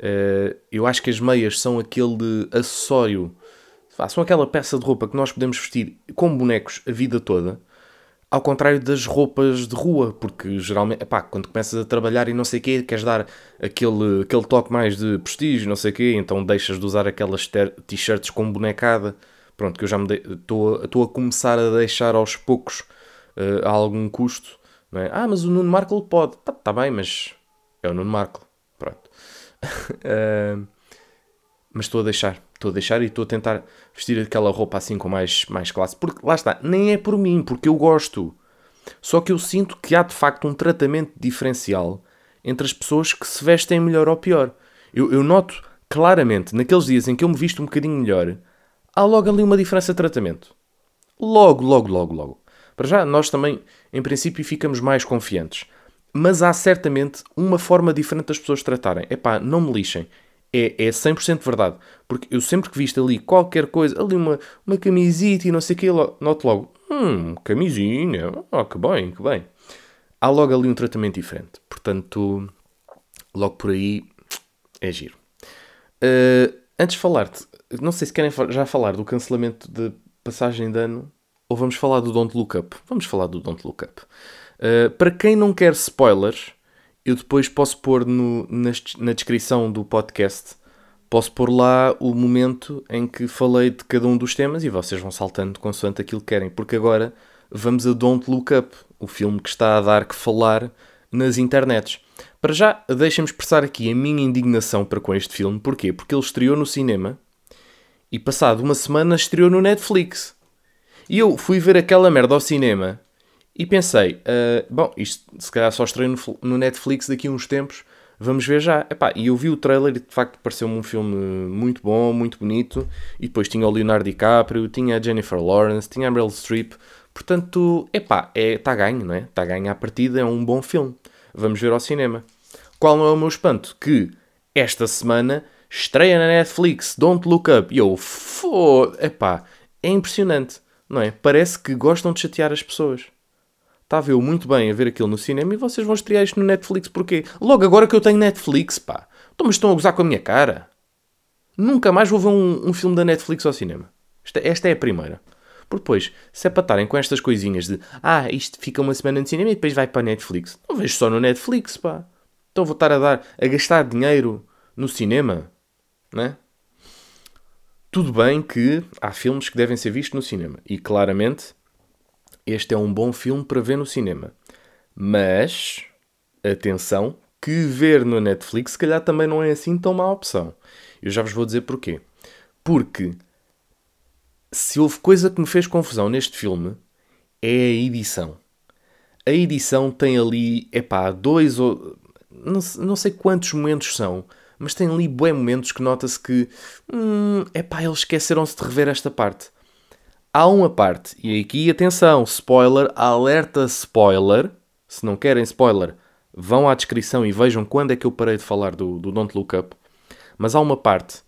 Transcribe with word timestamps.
Uh, 0.00 0.54
eu 0.70 0.86
acho 0.86 1.02
que 1.02 1.08
as 1.08 1.20
meias 1.20 1.60
são 1.60 1.78
aquele 1.78 2.48
acessório 2.52 3.34
são 4.08 4.22
aquela 4.22 4.46
peça 4.46 4.78
de 4.78 4.84
roupa 4.84 5.06
que 5.06 5.16
nós 5.16 5.32
podemos 5.32 5.58
vestir 5.58 5.96
com 6.14 6.36
bonecos 6.36 6.82
a 6.86 6.90
vida 6.90 7.20
toda, 7.20 7.60
ao 8.30 8.40
contrário 8.40 8.80
das 8.80 9.06
roupas 9.06 9.68
de 9.68 9.76
rua, 9.76 10.12
porque 10.12 10.58
geralmente, 10.58 11.02
epá, 11.02 11.22
quando 11.22 11.48
começas 11.48 11.80
a 11.80 11.84
trabalhar 11.84 12.28
e 12.28 12.34
não 12.34 12.44
sei 12.44 12.58
o 12.58 12.62
quê, 12.62 12.82
queres 12.82 13.04
dar 13.04 13.26
aquele, 13.62 14.22
aquele 14.22 14.44
toque 14.44 14.72
mais 14.72 14.96
de 14.96 15.18
prestígio, 15.18 15.68
não 15.68 15.76
sei 15.76 15.92
o 15.92 15.94
quê, 15.94 16.14
então 16.16 16.44
deixas 16.44 16.78
de 16.80 16.84
usar 16.84 17.06
aquelas 17.06 17.48
t-shirts 17.86 18.30
com 18.30 18.50
bonecada. 18.50 19.14
Pronto, 19.56 19.78
que 19.78 19.84
eu 19.84 19.88
já 19.88 19.96
me 19.96 20.06
estou 20.12 21.04
a 21.04 21.08
começar 21.08 21.60
a 21.60 21.70
deixar 21.70 22.16
aos 22.16 22.34
poucos 22.34 22.80
uh, 23.36 23.64
a 23.64 23.70
algum 23.70 24.08
custo. 24.08 24.58
Não 24.90 25.00
é? 25.00 25.10
Ah, 25.12 25.28
mas 25.28 25.44
o 25.44 25.50
Nuno 25.50 25.70
Markle 25.70 26.02
pode. 26.02 26.36
Tá, 26.38 26.52
tá 26.52 26.72
bem, 26.72 26.90
mas 26.90 27.34
é 27.84 27.88
o 27.88 27.94
Nuno 27.94 28.10
Markle. 28.10 28.42
Pronto. 28.76 29.08
uh, 29.62 30.66
mas 31.72 31.86
estou 31.86 32.00
a 32.00 32.04
deixar 32.04 32.42
estou 32.64 32.70
a 32.70 32.72
deixar 32.72 33.02
e 33.02 33.06
estou 33.06 33.24
a 33.24 33.26
tentar 33.26 33.62
vestir 33.94 34.18
aquela 34.20 34.50
roupa 34.50 34.78
assim 34.78 34.98
com 34.98 35.08
mais, 35.08 35.46
mais 35.46 35.70
classe. 35.70 35.96
Porque 35.96 36.26
lá 36.26 36.34
está, 36.34 36.58
nem 36.62 36.92
é 36.92 36.98
por 36.98 37.16
mim, 37.16 37.42
porque 37.42 37.68
eu 37.68 37.74
gosto. 37.76 38.34
Só 39.00 39.20
que 39.20 39.32
eu 39.32 39.38
sinto 39.38 39.78
que 39.80 39.94
há 39.94 40.02
de 40.02 40.14
facto 40.14 40.48
um 40.48 40.52
tratamento 40.52 41.12
diferencial 41.18 42.02
entre 42.44 42.66
as 42.66 42.72
pessoas 42.72 43.12
que 43.14 43.26
se 43.26 43.42
vestem 43.42 43.80
melhor 43.80 44.08
ou 44.08 44.16
pior. 44.16 44.52
Eu, 44.92 45.12
eu 45.12 45.22
noto 45.22 45.62
claramente, 45.88 46.54
naqueles 46.54 46.86
dias 46.86 47.08
em 47.08 47.16
que 47.16 47.24
eu 47.24 47.28
me 47.28 47.36
visto 47.36 47.62
um 47.62 47.66
bocadinho 47.66 48.00
melhor, 48.00 48.36
há 48.94 49.04
logo 49.04 49.30
ali 49.30 49.42
uma 49.42 49.56
diferença 49.56 49.92
de 49.92 49.96
tratamento. 49.96 50.54
Logo, 51.18 51.64
logo, 51.64 51.88
logo, 51.88 52.14
logo. 52.14 52.42
Para 52.76 52.88
já, 52.88 53.04
nós 53.04 53.30
também, 53.30 53.62
em 53.92 54.02
princípio, 54.02 54.44
ficamos 54.44 54.80
mais 54.80 55.04
confiantes. 55.04 55.66
Mas 56.12 56.42
há 56.42 56.52
certamente 56.52 57.22
uma 57.36 57.58
forma 57.58 57.94
diferente 57.94 58.26
das 58.26 58.38
pessoas 58.38 58.62
tratarem. 58.62 59.06
Epá, 59.08 59.38
não 59.38 59.60
me 59.60 59.72
lixem 59.72 60.06
é, 60.54 60.86
é 60.86 60.90
100% 60.90 61.42
verdade. 61.44 61.76
Porque 62.06 62.28
eu 62.30 62.40
sempre 62.40 62.70
que 62.70 62.78
visto 62.78 63.02
ali 63.02 63.18
qualquer 63.18 63.66
coisa, 63.66 64.00
ali 64.00 64.14
uma, 64.14 64.38
uma 64.64 64.78
camisita 64.78 65.48
e 65.48 65.52
não 65.52 65.60
sei 65.60 65.74
o 65.74 65.78
que, 65.78 65.86
noto 66.20 66.46
logo, 66.46 66.72
hum, 66.88 67.34
camisinha, 67.42 68.30
oh, 68.52 68.64
que 68.64 68.78
bem, 68.78 69.10
que 69.10 69.22
bem. 69.22 69.44
Há 70.20 70.30
logo 70.30 70.54
ali 70.54 70.68
um 70.68 70.74
tratamento 70.74 71.16
diferente. 71.16 71.60
Portanto, 71.68 72.48
logo 73.34 73.56
por 73.56 73.70
aí, 73.70 74.04
é 74.80 74.92
giro. 74.92 75.16
Uh, 75.96 76.54
antes 76.78 76.94
de 76.94 77.00
falar-te, 77.00 77.46
não 77.80 77.90
sei 77.90 78.06
se 78.06 78.12
querem 78.12 78.30
já 78.50 78.64
falar 78.64 78.96
do 78.96 79.04
cancelamento 79.04 79.70
de 79.70 79.92
passagem 80.22 80.70
de 80.70 80.78
ano 80.78 81.10
ou 81.48 81.56
vamos 81.56 81.74
falar 81.74 82.00
do 82.00 82.12
Don't 82.12 82.36
Look 82.36 82.56
Up. 82.56 82.76
Vamos 82.86 83.04
falar 83.06 83.26
do 83.26 83.40
Don't 83.40 83.66
Look 83.66 83.84
Up. 83.84 84.02
Uh, 84.58 84.90
para 84.90 85.10
quem 85.10 85.34
não 85.34 85.52
quer 85.52 85.72
spoilers, 85.72 86.52
eu 87.04 87.14
depois 87.14 87.48
posso 87.48 87.78
pôr 87.78 88.06
no, 88.06 88.46
na, 88.50 88.70
na 88.98 89.12
descrição 89.12 89.70
do 89.70 89.84
podcast, 89.84 90.56
posso 91.10 91.30
pôr 91.32 91.50
lá 91.50 91.94
o 92.00 92.14
momento 92.14 92.82
em 92.88 93.06
que 93.06 93.28
falei 93.28 93.70
de 93.70 93.84
cada 93.84 94.06
um 94.06 94.16
dos 94.16 94.34
temas 94.34 94.64
e 94.64 94.70
vocês 94.70 95.00
vão 95.00 95.10
saltando 95.10 95.60
consoante 95.60 96.00
aquilo 96.00 96.20
que 96.20 96.28
querem, 96.28 96.48
porque 96.48 96.76
agora 96.76 97.12
vamos 97.50 97.86
a 97.86 97.92
Don't 97.92 98.30
Look 98.30 98.52
Up, 98.54 98.74
o 98.98 99.06
filme 99.06 99.38
que 99.40 99.48
está 99.48 99.76
a 99.76 99.80
dar 99.80 100.06
que 100.06 100.14
falar 100.14 100.70
nas 101.12 101.38
internets. 101.38 102.00
Para 102.40 102.52
já, 102.52 102.84
deixem-me 102.88 103.28
expressar 103.28 103.62
aqui 103.64 103.90
a 103.90 103.94
minha 103.94 104.22
indignação 104.22 104.84
para 104.84 105.00
com 105.00 105.14
este 105.14 105.34
filme. 105.34 105.58
Porquê? 105.60 105.92
Porque 105.92 106.14
ele 106.14 106.22
estreou 106.22 106.56
no 106.56 106.66
cinema 106.66 107.18
e 108.10 108.18
passado 108.18 108.62
uma 108.62 108.74
semana 108.74 109.14
estreou 109.14 109.50
no 109.50 109.60
Netflix. 109.60 110.34
E 111.08 111.18
eu 111.18 111.36
fui 111.36 111.58
ver 111.58 111.76
aquela 111.76 112.10
merda 112.10 112.34
ao 112.34 112.40
cinema 112.40 113.00
e 113.56 113.64
pensei, 113.64 114.14
uh, 114.14 114.66
bom, 114.68 114.92
isto 114.96 115.24
se 115.38 115.50
calhar 115.50 115.70
só 115.70 115.84
estreio 115.84 116.16
no, 116.42 116.58
Netflix 116.58 117.08
daqui 117.08 117.28
a 117.28 117.30
uns 117.30 117.46
tempos, 117.46 117.84
vamos 118.18 118.44
ver 118.44 118.60
já. 118.60 118.80
Epá, 118.90 119.12
e 119.14 119.28
eu 119.28 119.36
vi 119.36 119.48
o 119.48 119.56
trailer 119.56 119.96
e 119.96 120.00
de 120.00 120.06
facto 120.08 120.38
pareceu-me 120.42 120.76
um 120.76 120.82
filme 120.82 121.14
muito 121.14 121.80
bom, 121.80 122.12
muito 122.12 122.38
bonito. 122.38 122.88
E 123.20 123.28
depois 123.28 123.48
tinha 123.48 123.66
o 123.66 123.70
Leonardo 123.70 124.04
DiCaprio, 124.04 124.68
tinha 124.68 124.96
a 124.96 125.00
Jennifer 125.00 125.40
Lawrence, 125.40 125.88
tinha 125.88 126.08
a 126.08 126.10
Meryl 126.10 126.30
Streep. 126.30 126.72
Portanto, 127.12 127.88
epá, 127.92 128.32
é, 128.34 128.54
está 128.54 128.74
ganho, 128.74 129.04
não 129.04 129.14
é? 129.14 129.20
Está 129.20 129.44
ganho 129.44 129.70
à 129.70 129.74
partida, 129.74 130.20
é 130.20 130.24
um 130.24 130.44
bom 130.44 130.60
filme. 130.60 130.96
Vamos 131.32 131.60
ver 131.60 131.72
ao 131.72 131.78
cinema. 131.78 132.24
Qual 132.80 132.96
não 132.96 133.06
é 133.06 133.12
o 133.12 133.16
meu 133.16 133.28
espanto? 133.28 133.76
Que 133.80 134.10
esta 134.52 134.88
semana 134.88 135.44
estreia 135.70 136.18
na 136.18 136.26
Netflix 136.26 136.96
Don't 136.98 137.28
Look 137.28 137.48
Up. 137.50 137.72
E 137.72 137.78
eu, 137.78 137.96
foda, 137.96 138.98
epá, 139.04 139.44
é 139.80 139.88
impressionante, 139.88 140.60
não 140.88 141.00
é? 141.00 141.12
Parece 141.12 141.56
que 141.56 141.74
gostam 141.74 142.12
de 142.12 142.20
chatear 142.20 142.52
as 142.52 142.62
pessoas. 142.62 143.13
Estava 143.84 144.10
eu 144.10 144.20
muito 144.20 144.48
bem 144.48 144.70
a 144.70 144.74
ver 144.74 144.88
aquilo 144.88 145.08
no 145.08 145.18
cinema 145.18 145.54
e 145.54 145.56
vocês 145.56 145.86
vão 145.86 145.94
estrear 145.94 146.24
isto 146.24 146.40
no 146.40 146.46
Netflix 146.46 146.88
porquê? 146.88 147.24
Logo 147.40 147.64
agora 147.64 147.86
que 147.86 147.94
eu 147.94 148.00
tenho 148.00 148.18
Netflix, 148.18 148.78
pá. 148.78 149.06
Então, 149.34 149.46
mas 149.46 149.56
estão 149.56 149.70
a 149.70 149.74
gozar 149.74 149.92
com 149.92 150.02
a 150.02 150.04
minha 150.04 150.18
cara. 150.18 150.68
Nunca 151.56 151.92
mais 151.92 152.08
vou 152.08 152.18
ver 152.18 152.28
um, 152.28 152.68
um 152.68 152.72
filme 152.72 152.96
da 152.96 153.04
Netflix 153.04 153.44
ao 153.46 153.52
cinema. 153.52 153.92
Esta, 154.24 154.40
esta 154.42 154.68
é 154.68 154.72
a 154.72 154.76
primeira. 154.76 155.20
Porque 155.68 155.82
depois, 155.82 156.12
se 156.32 156.46
é 156.46 156.50
para 156.50 156.62
estarem 156.62 156.86
com 156.86 156.96
estas 156.96 157.20
coisinhas 157.20 157.66
de 157.66 157.78
ah, 158.02 158.28
isto 158.30 158.58
fica 158.58 158.80
uma 158.80 158.94
semana 158.94 159.20
no 159.20 159.26
cinema 159.26 159.50
e 159.50 159.54
depois 159.54 159.72
vai 159.72 159.86
para 159.86 160.00
a 160.00 160.04
Netflix. 160.04 160.58
Não 160.68 160.76
vejo 160.76 160.94
só 160.94 161.10
no 161.10 161.20
Netflix, 161.20 161.76
pá. 161.76 162.04
Então 162.52 162.64
vou 162.64 162.74
estar 162.74 162.90
a 162.90 162.98
dar, 162.98 163.26
a 163.40 163.46
gastar 163.46 163.84
dinheiro 163.84 164.46
no 164.76 164.88
cinema, 164.88 165.50
né? 166.12 166.36
Tudo 167.90 168.12
bem 168.12 168.42
que 168.42 168.82
há 169.00 169.12
filmes 169.12 169.48
que 169.48 169.56
devem 169.56 169.76
ser 169.76 169.90
vistos 169.90 170.14
no 170.14 170.22
cinema. 170.22 170.58
E 170.68 170.78
claramente 170.78 171.54
este 172.46 172.74
é 172.74 172.78
um 172.78 172.92
bom 172.92 173.12
filme 173.12 173.44
para 173.44 173.60
ver 173.60 173.76
no 173.76 173.86
cinema. 173.86 174.32
Mas, 174.94 175.84
atenção, 176.42 177.16
que 177.40 177.64
ver 177.64 178.04
no 178.04 178.20
Netflix 178.20 178.72
se 178.72 178.78
calhar 178.78 179.00
também 179.00 179.26
não 179.26 179.42
é 179.42 179.50
assim 179.50 179.76
tão 179.78 179.94
má 179.94 180.10
opção. 180.10 180.54
Eu 181.02 181.10
já 181.10 181.22
vos 181.22 181.32
vou 181.32 181.44
dizer 181.44 181.62
porquê. 181.62 182.00
Porque 182.62 183.12
se 184.52 184.80
houve 184.80 184.98
coisa 185.00 185.28
que 185.30 185.40
me 185.40 185.46
fez 185.46 185.66
confusão 185.66 186.08
neste 186.08 186.38
filme 186.38 186.76
é 187.42 187.48
a 187.48 187.84
edição. 187.86 188.38
A 189.26 189.30
edição 189.30 189.90
tem 189.90 190.18
ali, 190.18 190.68
epá, 190.72 191.10
dois 191.10 191.58
ou. 191.58 191.98
Não, 192.30 192.60
não 192.78 192.96
sei 192.96 193.10
quantos 193.10 193.52
momentos 193.52 193.94
são, 193.96 194.24
mas 194.58 194.74
tem 194.74 194.88
ali 194.88 195.08
bué 195.08 195.32
momentos 195.32 195.72
que 195.72 195.82
nota-se 195.82 196.18
que. 196.18 196.48
Hum, 196.92 197.44
epá, 197.54 197.82
eles 197.82 197.98
esqueceram-se 197.98 198.56
de 198.56 198.62
rever 198.62 198.88
esta 198.88 199.10
parte 199.10 199.50
há 200.34 200.48
uma 200.48 200.68
parte, 200.68 201.16
e 201.22 201.40
aqui 201.40 201.70
atenção, 201.70 202.24
spoiler, 202.24 202.90
alerta 202.96 203.64
spoiler. 203.66 204.50
Se 204.88 205.06
não 205.06 205.16
querem 205.16 205.44
spoiler, 205.44 205.94
vão 206.36 206.68
à 206.68 206.74
descrição 206.74 207.24
e 207.24 207.30
vejam 207.30 207.64
quando 207.64 207.92
é 207.92 207.96
que 207.96 208.04
eu 208.04 208.10
parei 208.10 208.36
de 208.36 208.42
falar 208.42 208.74
do, 208.74 208.98
do 208.98 209.12
Don't 209.12 209.36
Look 209.36 209.56
Up. 209.56 209.76
Mas 210.36 210.56
há 210.56 210.60
uma 210.60 210.76
parte 210.76 211.22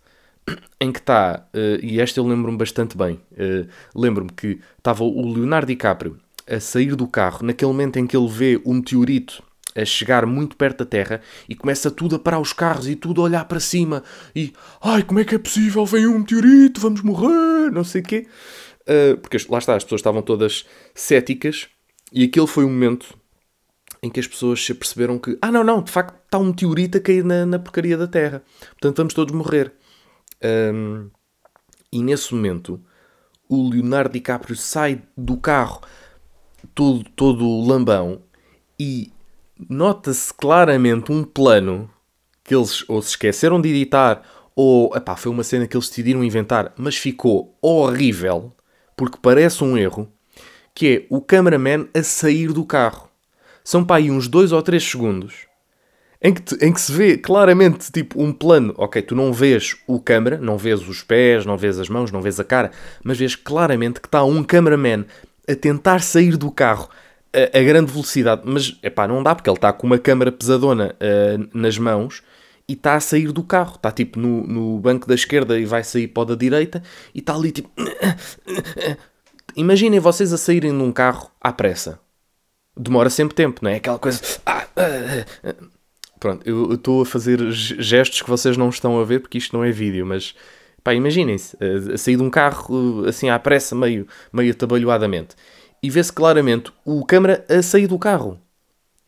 em 0.79 0.91
que 0.91 0.99
está, 0.99 1.47
uh, 1.53 1.83
e 1.83 2.01
esta 2.01 2.19
eu 2.19 2.27
lembro-me 2.27 2.57
bastante 2.57 2.97
bem. 2.97 3.19
Uh, 3.31 3.67
lembro-me 3.95 4.29
que 4.29 4.59
estava 4.77 5.05
o 5.05 5.33
Leonardo 5.33 5.67
DiCaprio 5.67 6.17
a 6.45 6.59
sair 6.59 6.95
do 6.95 7.07
carro 7.07 7.45
naquele 7.45 7.71
momento 7.71 7.97
em 7.97 8.05
que 8.05 8.15
ele 8.15 8.27
vê 8.27 8.61
o 8.63 8.73
meteorito 8.73 9.41
a 9.75 9.85
chegar 9.85 10.25
muito 10.25 10.57
perto 10.57 10.79
da 10.79 10.85
Terra 10.85 11.21
e 11.47 11.55
começa 11.55 11.91
tudo 11.91 12.15
a 12.15 12.19
parar 12.19 12.39
os 12.39 12.51
carros 12.51 12.87
e 12.87 12.95
tudo 12.95 13.21
a 13.21 13.25
olhar 13.25 13.45
para 13.45 13.59
cima 13.59 14.03
e 14.35 14.51
ai, 14.81 15.03
como 15.03 15.19
é 15.19 15.23
que 15.23 15.35
é 15.35 15.37
possível? 15.37 15.85
Vem 15.85 16.07
um 16.07 16.19
meteorito, 16.19 16.81
vamos 16.81 17.01
morrer, 17.01 17.69
não 17.71 17.83
sei 17.83 18.01
o 18.01 18.03
quê. 18.03 18.27
Uh, 18.87 19.17
porque 19.17 19.37
lá 19.49 19.57
está, 19.57 19.75
as 19.75 19.83
pessoas 19.83 19.99
estavam 19.99 20.21
todas 20.21 20.65
céticas 20.95 21.67
e 22.11 22.23
aquele 22.23 22.47
foi 22.47 22.63
o 22.63 22.69
momento 22.69 23.17
em 24.01 24.09
que 24.09 24.19
as 24.19 24.27
pessoas 24.27 24.63
se 24.63 24.73
perceberam 24.73 25.19
que, 25.19 25.37
ah, 25.41 25.51
não, 25.51 25.63
não, 25.63 25.81
de 25.81 25.91
facto 25.91 26.15
está 26.23 26.37
um 26.37 26.45
meteorito 26.45 26.97
a 26.97 27.01
cair 27.01 27.23
na, 27.23 27.45
na 27.45 27.59
porcaria 27.59 27.97
da 27.97 28.07
Terra, 28.07 28.43
portanto 28.71 28.97
vamos 28.97 29.13
todos 29.13 29.33
morrer. 29.33 29.73
Um, 30.73 31.09
e 31.91 32.01
nesse 32.01 32.33
momento, 32.33 32.81
o 33.49 33.69
Leonardo 33.69 34.13
DiCaprio 34.13 34.55
sai 34.55 35.01
do 35.17 35.37
carro 35.37 35.81
todo, 36.75 37.03
todo 37.15 37.65
lambão 37.65 38.21
e 38.79 39.11
nota-se 39.69 40.33
claramente 40.33 41.11
um 41.11 41.23
plano 41.23 41.89
que 42.43 42.55
eles 42.55 42.87
ou 42.87 43.01
se 43.01 43.09
esqueceram 43.09 43.59
de 43.59 43.69
editar 43.69 44.21
ou 44.55 44.95
epá, 44.95 45.15
foi 45.15 45.31
uma 45.31 45.43
cena 45.43 45.67
que 45.67 45.75
eles 45.75 45.89
decidiram 45.89 46.23
inventar, 46.23 46.73
mas 46.77 46.95
ficou 46.95 47.57
horrível 47.61 48.53
porque 48.97 49.17
parece 49.21 49.63
um 49.63 49.77
erro, 49.77 50.11
que 50.75 50.87
é 50.87 51.05
o 51.09 51.21
cameraman 51.21 51.87
a 51.93 52.03
sair 52.03 52.51
do 52.51 52.65
carro. 52.65 53.09
São 53.63 53.85
para 53.85 53.97
aí 53.97 54.11
uns 54.11 54.27
2 54.27 54.51
ou 54.51 54.61
3 54.61 54.83
segundos 54.83 55.47
em 56.21 56.33
que, 56.33 56.41
te, 56.41 56.65
em 56.65 56.73
que 56.73 56.81
se 56.81 56.91
vê 56.91 57.17
claramente 57.17 57.91
tipo 57.91 58.21
um 58.21 58.33
plano. 58.33 58.73
Ok, 58.77 59.01
tu 59.01 59.15
não 59.15 59.31
vês 59.31 59.75
o 59.87 59.99
câmera, 59.99 60.37
não 60.37 60.57
vês 60.57 60.87
os 60.87 61.03
pés, 61.03 61.45
não 61.45 61.57
vês 61.57 61.79
as 61.79 61.89
mãos, 61.89 62.11
não 62.11 62.21
vês 62.21 62.39
a 62.39 62.43
cara, 62.43 62.71
mas 63.03 63.17
vês 63.17 63.35
claramente 63.35 64.01
que 64.01 64.07
está 64.07 64.23
um 64.23 64.43
cameraman 64.43 65.05
a 65.47 65.55
tentar 65.55 66.01
sair 66.01 66.35
do 66.35 66.51
carro 66.51 66.89
a, 67.33 67.57
a 67.57 67.63
grande 67.63 67.91
velocidade. 67.91 68.41
Mas 68.45 68.77
é 68.81 68.89
pá, 68.89 69.07
não 69.07 69.21
dá 69.21 69.35
porque 69.35 69.49
ele 69.49 69.57
está 69.57 69.71
com 69.71 69.87
uma 69.87 69.99
câmera 69.99 70.31
pesadona 70.31 70.95
uh, 70.95 71.49
nas 71.53 71.77
mãos 71.77 72.21
e 72.67 72.73
está 72.73 72.95
a 72.95 72.99
sair 72.99 73.31
do 73.31 73.43
carro. 73.43 73.75
Está 73.75 73.91
tipo 73.91 74.19
no, 74.19 74.45
no 74.45 74.79
banco 74.79 75.07
da 75.07 75.15
esquerda 75.15 75.59
e 75.59 75.65
vai 75.65 75.83
sair 75.83 76.07
para 76.07 76.21
o 76.21 76.25
da 76.25 76.35
direita 76.35 76.83
e 77.13 77.19
está 77.19 77.33
ali 77.35 77.51
tipo. 77.51 77.69
Imaginem 79.55 79.99
vocês 79.99 80.31
a 80.33 80.37
saírem 80.37 80.71
num 80.71 80.91
carro 80.91 81.31
à 81.41 81.51
pressa. 81.51 81.99
Demora 82.75 83.09
sempre 83.09 83.35
tempo, 83.35 83.61
não 83.63 83.71
é? 83.71 83.77
Aquela 83.77 83.97
coisa. 83.97 84.21
Ah, 84.45 84.67
ah, 84.75 85.25
ah. 85.43 85.55
Pronto, 86.19 86.47
eu 86.47 86.73
estou 86.73 87.01
a 87.01 87.05
fazer 87.05 87.39
gestos 87.51 88.21
que 88.21 88.29
vocês 88.29 88.57
não 88.57 88.69
estão 88.69 88.99
a 88.99 89.03
ver 89.03 89.19
porque 89.19 89.37
isto 89.37 89.55
não 89.55 89.63
é 89.63 89.71
vídeo, 89.71 90.05
mas 90.05 90.35
pá, 90.83 90.93
imaginem-se, 90.93 91.55
a, 91.59 91.93
a, 91.93 91.97
sair 91.97 92.17
de 92.17 92.23
um 92.23 92.29
carro 92.29 93.05
assim 93.07 93.29
à 93.29 93.37
pressa, 93.37 93.75
meio, 93.75 94.07
meio 94.33 94.51
atabalhoadamente, 94.51 95.35
e 95.81 95.89
vê-se 95.89 96.11
claramente 96.11 96.71
o 96.83 97.05
câmara 97.05 97.45
a 97.47 97.61
sair 97.61 97.87
do 97.87 97.99
carro. 97.99 98.39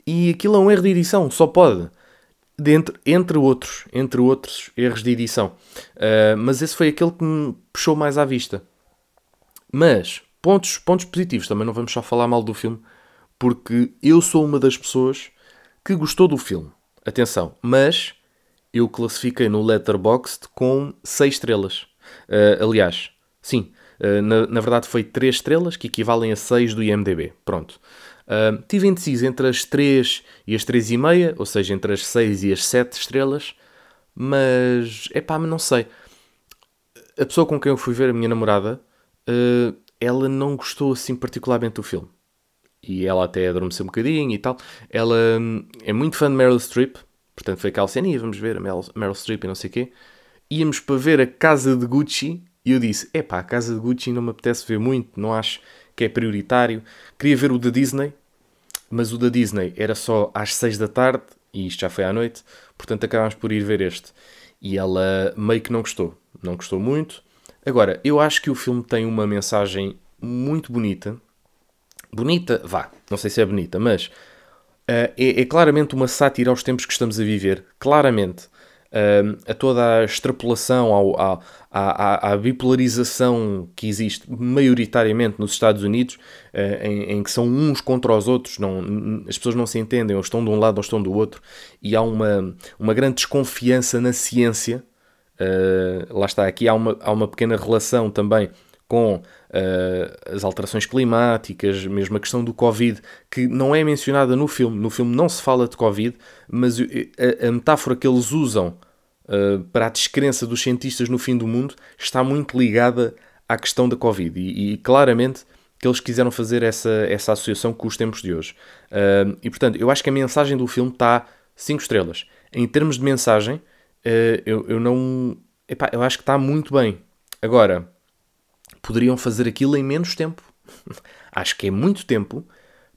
E 0.05 0.29
aquilo 0.29 0.55
é 0.55 0.59
um 0.59 0.71
erro 0.71 0.83
de 0.83 0.89
edição, 0.89 1.29
só 1.31 1.47
pode. 1.47 1.89
Entre, 2.65 2.95
entre 3.05 3.37
outros, 3.37 3.85
entre 3.93 4.19
outros 4.19 4.69
erros 4.75 5.01
de 5.01 5.11
edição. 5.11 5.53
Uh, 5.95 6.37
mas 6.37 6.61
esse 6.61 6.75
foi 6.75 6.89
aquele 6.89 7.11
que 7.11 7.23
me 7.23 7.55
puxou 7.71 7.95
mais 7.95 8.17
à 8.17 8.25
vista. 8.25 8.63
Mas, 9.71 10.21
pontos, 10.41 10.77
pontos 10.77 11.05
positivos, 11.05 11.47
também 11.47 11.65
não 11.65 11.73
vamos 11.73 11.91
só 11.91 12.01
falar 12.01 12.27
mal 12.27 12.41
do 12.41 12.53
filme, 12.53 12.79
porque 13.37 13.93
eu 14.01 14.21
sou 14.21 14.43
uma 14.43 14.59
das 14.59 14.77
pessoas 14.77 15.31
que 15.85 15.95
gostou 15.95 16.27
do 16.27 16.37
filme. 16.37 16.71
Atenção, 17.05 17.55
mas 17.61 18.13
eu 18.73 18.87
classifiquei 18.87 19.49
no 19.49 19.63
Letterboxd 19.63 20.47
com 20.53 20.93
6 21.03 21.35
estrelas. 21.35 21.87
Uh, 22.27 22.63
aliás, 22.63 23.11
sim, 23.41 23.71
uh, 23.99 24.21
na, 24.21 24.47
na, 24.47 24.61
verdade 24.61 24.87
foi 24.87 25.03
3 25.03 25.35
estrelas, 25.35 25.75
que 25.75 25.87
equivalem 25.87 26.31
a 26.31 26.35
6 26.35 26.73
do 26.73 26.83
IMDB. 26.83 27.33
Pronto. 27.45 27.79
Uh, 28.29 28.61
tive 28.67 28.87
indeciso 28.87 29.25
entre 29.25 29.47
as 29.47 29.65
3 29.65 30.23
e 30.45 30.55
as 30.55 30.63
3,5, 30.63 31.35
ou 31.37 31.45
seja, 31.45 31.73
entre 31.73 31.93
as 31.93 32.05
6 32.05 32.43
e 32.43 32.53
as 32.53 32.63
7 32.63 32.93
estrelas, 32.93 33.55
mas, 34.13 35.09
é 35.13 35.21
pá, 35.21 35.39
não 35.39 35.57
sei. 35.57 35.87
A 37.19 37.25
pessoa 37.25 37.45
com 37.47 37.59
quem 37.59 37.71
eu 37.71 37.77
fui 37.77 37.93
ver, 37.93 38.09
a 38.09 38.13
minha 38.13 38.29
namorada, 38.29 38.81
ela 39.99 40.29
não 40.29 40.55
gostou 40.55 40.93
assim 40.93 41.15
particularmente 41.15 41.75
do 41.75 41.83
filme 41.83 42.09
e 42.81 43.05
ela 43.05 43.25
até 43.25 43.47
adormeceu 43.47 43.83
um 43.83 43.87
bocadinho 43.87 44.31
e 44.31 44.37
tal. 44.37 44.57
Ela 44.89 45.15
hum, 45.39 45.65
é 45.83 45.93
muito 45.93 46.17
fã 46.17 46.29
de 46.29 46.35
Meryl 46.35 46.59
Streep, 46.59 46.95
portanto 47.35 47.59
foi 47.59 47.69
aquela 47.69 47.87
cena, 47.87 48.07
e 48.07 48.17
vamos 48.17 48.37
ver 48.37 48.57
a 48.57 48.59
Meryl, 48.59 48.85
Meryl 48.95 49.15
Streep 49.15 49.43
e 49.43 49.47
não 49.47 49.55
sei 49.55 49.69
o 49.69 49.73
quê. 49.73 49.91
Íamos 50.49 50.79
para 50.79 50.95
ver 50.97 51.21
a 51.21 51.27
Casa 51.27 51.75
de 51.75 51.85
Gucci 51.85 52.43
e 52.65 52.71
eu 52.71 52.79
disse: 52.79 53.09
epá, 53.13 53.39
a 53.39 53.43
Casa 53.43 53.73
de 53.73 53.79
Gucci 53.79 54.11
não 54.11 54.21
me 54.21 54.31
apetece 54.31 54.65
ver 54.67 54.79
muito, 54.79 55.19
não 55.19 55.33
acho 55.33 55.61
que 55.95 56.05
é 56.05 56.09
prioritário. 56.09 56.83
Queria 57.17 57.37
ver 57.37 57.51
o 57.51 57.59
da 57.59 57.69
Disney, 57.69 58.13
mas 58.89 59.13
o 59.13 59.17
da 59.17 59.29
Disney 59.29 59.73
era 59.75 59.95
só 59.95 60.31
às 60.33 60.55
6 60.55 60.77
da 60.77 60.87
tarde 60.87 61.23
e 61.53 61.67
isto 61.67 61.81
já 61.81 61.89
foi 61.89 62.03
à 62.03 62.13
noite, 62.13 62.43
portanto 62.77 63.03
acabámos 63.03 63.35
por 63.35 63.51
ir 63.51 63.63
ver 63.63 63.81
este. 63.81 64.13
E 64.61 64.77
ela 64.77 65.33
meio 65.37 65.61
que 65.61 65.71
não 65.71 65.81
gostou, 65.81 66.17
não 66.43 66.55
gostou 66.55 66.79
muito. 66.79 67.23
Agora, 67.65 67.99
eu 68.03 68.19
acho 68.19 68.41
que 68.41 68.49
o 68.49 68.55
filme 68.55 68.83
tem 68.83 69.05
uma 69.05 69.25
mensagem 69.25 69.97
muito 70.21 70.71
bonita 70.71 71.19
bonita, 72.11 72.61
vá, 72.63 72.91
não 73.09 73.17
sei 73.17 73.29
se 73.29 73.41
é 73.41 73.45
bonita, 73.45 73.79
mas 73.79 74.07
uh, 74.07 75.13
é, 75.17 75.41
é, 75.41 75.45
claramente 75.45 75.95
uma 75.95 76.07
sátira 76.07 76.49
aos 76.49 76.63
tempos 76.63 76.85
que 76.85 76.91
estamos 76.91 77.19
a 77.19 77.23
viver, 77.23 77.65
claramente. 77.79 78.47
Uh, 78.89 79.37
a 79.47 79.53
toda 79.53 79.99
a 79.99 80.03
extrapolação, 80.03 80.91
ao, 80.91 81.43
à, 81.71 82.29
à, 82.29 82.33
à, 82.33 82.37
bipolarização 82.37 83.69
que 83.75 83.87
existe 83.87 84.29
maioritariamente 84.29 85.35
nos 85.39 85.51
Estados 85.51 85.83
Unidos, 85.83 86.15
uh, 86.53 86.83
em, 86.83 87.03
em, 87.11 87.23
que 87.23 87.29
são 87.29 87.45
uns 87.45 87.79
contra 87.79 88.15
os 88.15 88.27
outros, 88.27 88.57
não, 88.57 89.23
as 89.27 89.37
pessoas 89.37 89.55
não 89.55 89.67
se 89.67 89.77
entendem, 89.77 90.15
ou 90.15 90.21
estão 90.21 90.43
de 90.43 90.49
um 90.49 90.57
lado 90.57 90.77
ou 90.77 90.81
estão 90.81 91.01
do 91.01 91.13
outro, 91.13 91.41
e 91.81 91.95
há 91.95 92.01
uma, 92.01 92.55
uma 92.79 92.93
grande 92.93 93.15
desconfiança 93.15 94.01
na 94.01 94.13
ciência. 94.13 94.83
Uh, 95.39 96.17
lá 96.17 96.25
está, 96.25 96.47
aqui 96.47 96.67
há 96.67 96.73
uma, 96.73 96.97
há 96.99 97.11
uma 97.11 97.27
pequena 97.27 97.55
relação 97.55 98.09
também 98.09 98.49
com 98.89 99.17
uh, 99.17 100.35
as 100.35 100.43
alterações 100.43 100.87
climáticas, 100.87 101.85
mesmo 101.85 102.17
a 102.17 102.19
questão 102.19 102.43
do 102.43 102.53
Covid, 102.53 102.99
que 103.29 103.47
não 103.47 103.75
é 103.75 103.83
mencionada 103.83 104.35
no 104.35 104.47
filme. 104.47 104.77
No 104.79 104.89
filme 104.89 105.15
não 105.15 105.29
se 105.29 105.43
fala 105.43 105.67
de 105.67 105.77
Covid, 105.77 106.17
mas 106.51 106.79
a, 106.79 107.47
a 107.47 107.51
metáfora 107.51 107.95
que 107.95 108.07
eles 108.07 108.31
usam 108.31 108.75
uh, 109.29 109.63
para 109.65 109.85
a 109.85 109.89
descrença 109.89 110.45
dos 110.45 110.61
cientistas 110.61 111.07
no 111.07 111.17
fim 111.17 111.37
do 111.37 111.47
mundo 111.47 111.75
está 111.97 112.23
muito 112.23 112.57
ligada 112.57 113.15
à 113.47 113.57
questão 113.57 113.87
da 113.87 113.95
Covid. 113.95 114.37
E, 114.37 114.73
e 114.73 114.77
claramente 114.77 115.45
que 115.79 115.87
eles 115.87 116.01
quiseram 116.01 116.29
fazer 116.29 116.61
essa, 116.61 116.89
essa 117.07 117.31
associação 117.31 117.71
com 117.71 117.87
os 117.87 117.95
tempos 117.95 118.21
de 118.21 118.33
hoje. 118.33 118.53
Uh, 118.91 119.37
e 119.41 119.49
portanto, 119.49 119.77
eu 119.77 119.89
acho 119.89 120.03
que 120.03 120.09
a 120.09 120.13
mensagem 120.13 120.57
do 120.57 120.67
filme 120.67 120.91
está 120.91 121.25
5 121.55 121.81
estrelas. 121.81 122.25
Em 122.51 122.67
termos 122.67 122.97
de 122.97 123.03
mensagem, 123.03 123.61
eu, 124.45 124.65
eu 124.67 124.79
não. 124.79 125.37
Epá, 125.67 125.89
eu 125.93 126.01
acho 126.01 126.17
que 126.17 126.23
está 126.23 126.35
muito 126.35 126.73
bem. 126.73 126.99
Agora, 127.41 127.87
poderiam 128.81 129.15
fazer 129.15 129.47
aquilo 129.47 129.77
em 129.77 129.83
menos 129.83 130.15
tempo. 130.15 130.41
Acho 131.31 131.55
que 131.57 131.67
é 131.67 131.71
muito 131.71 132.05
tempo 132.05 132.45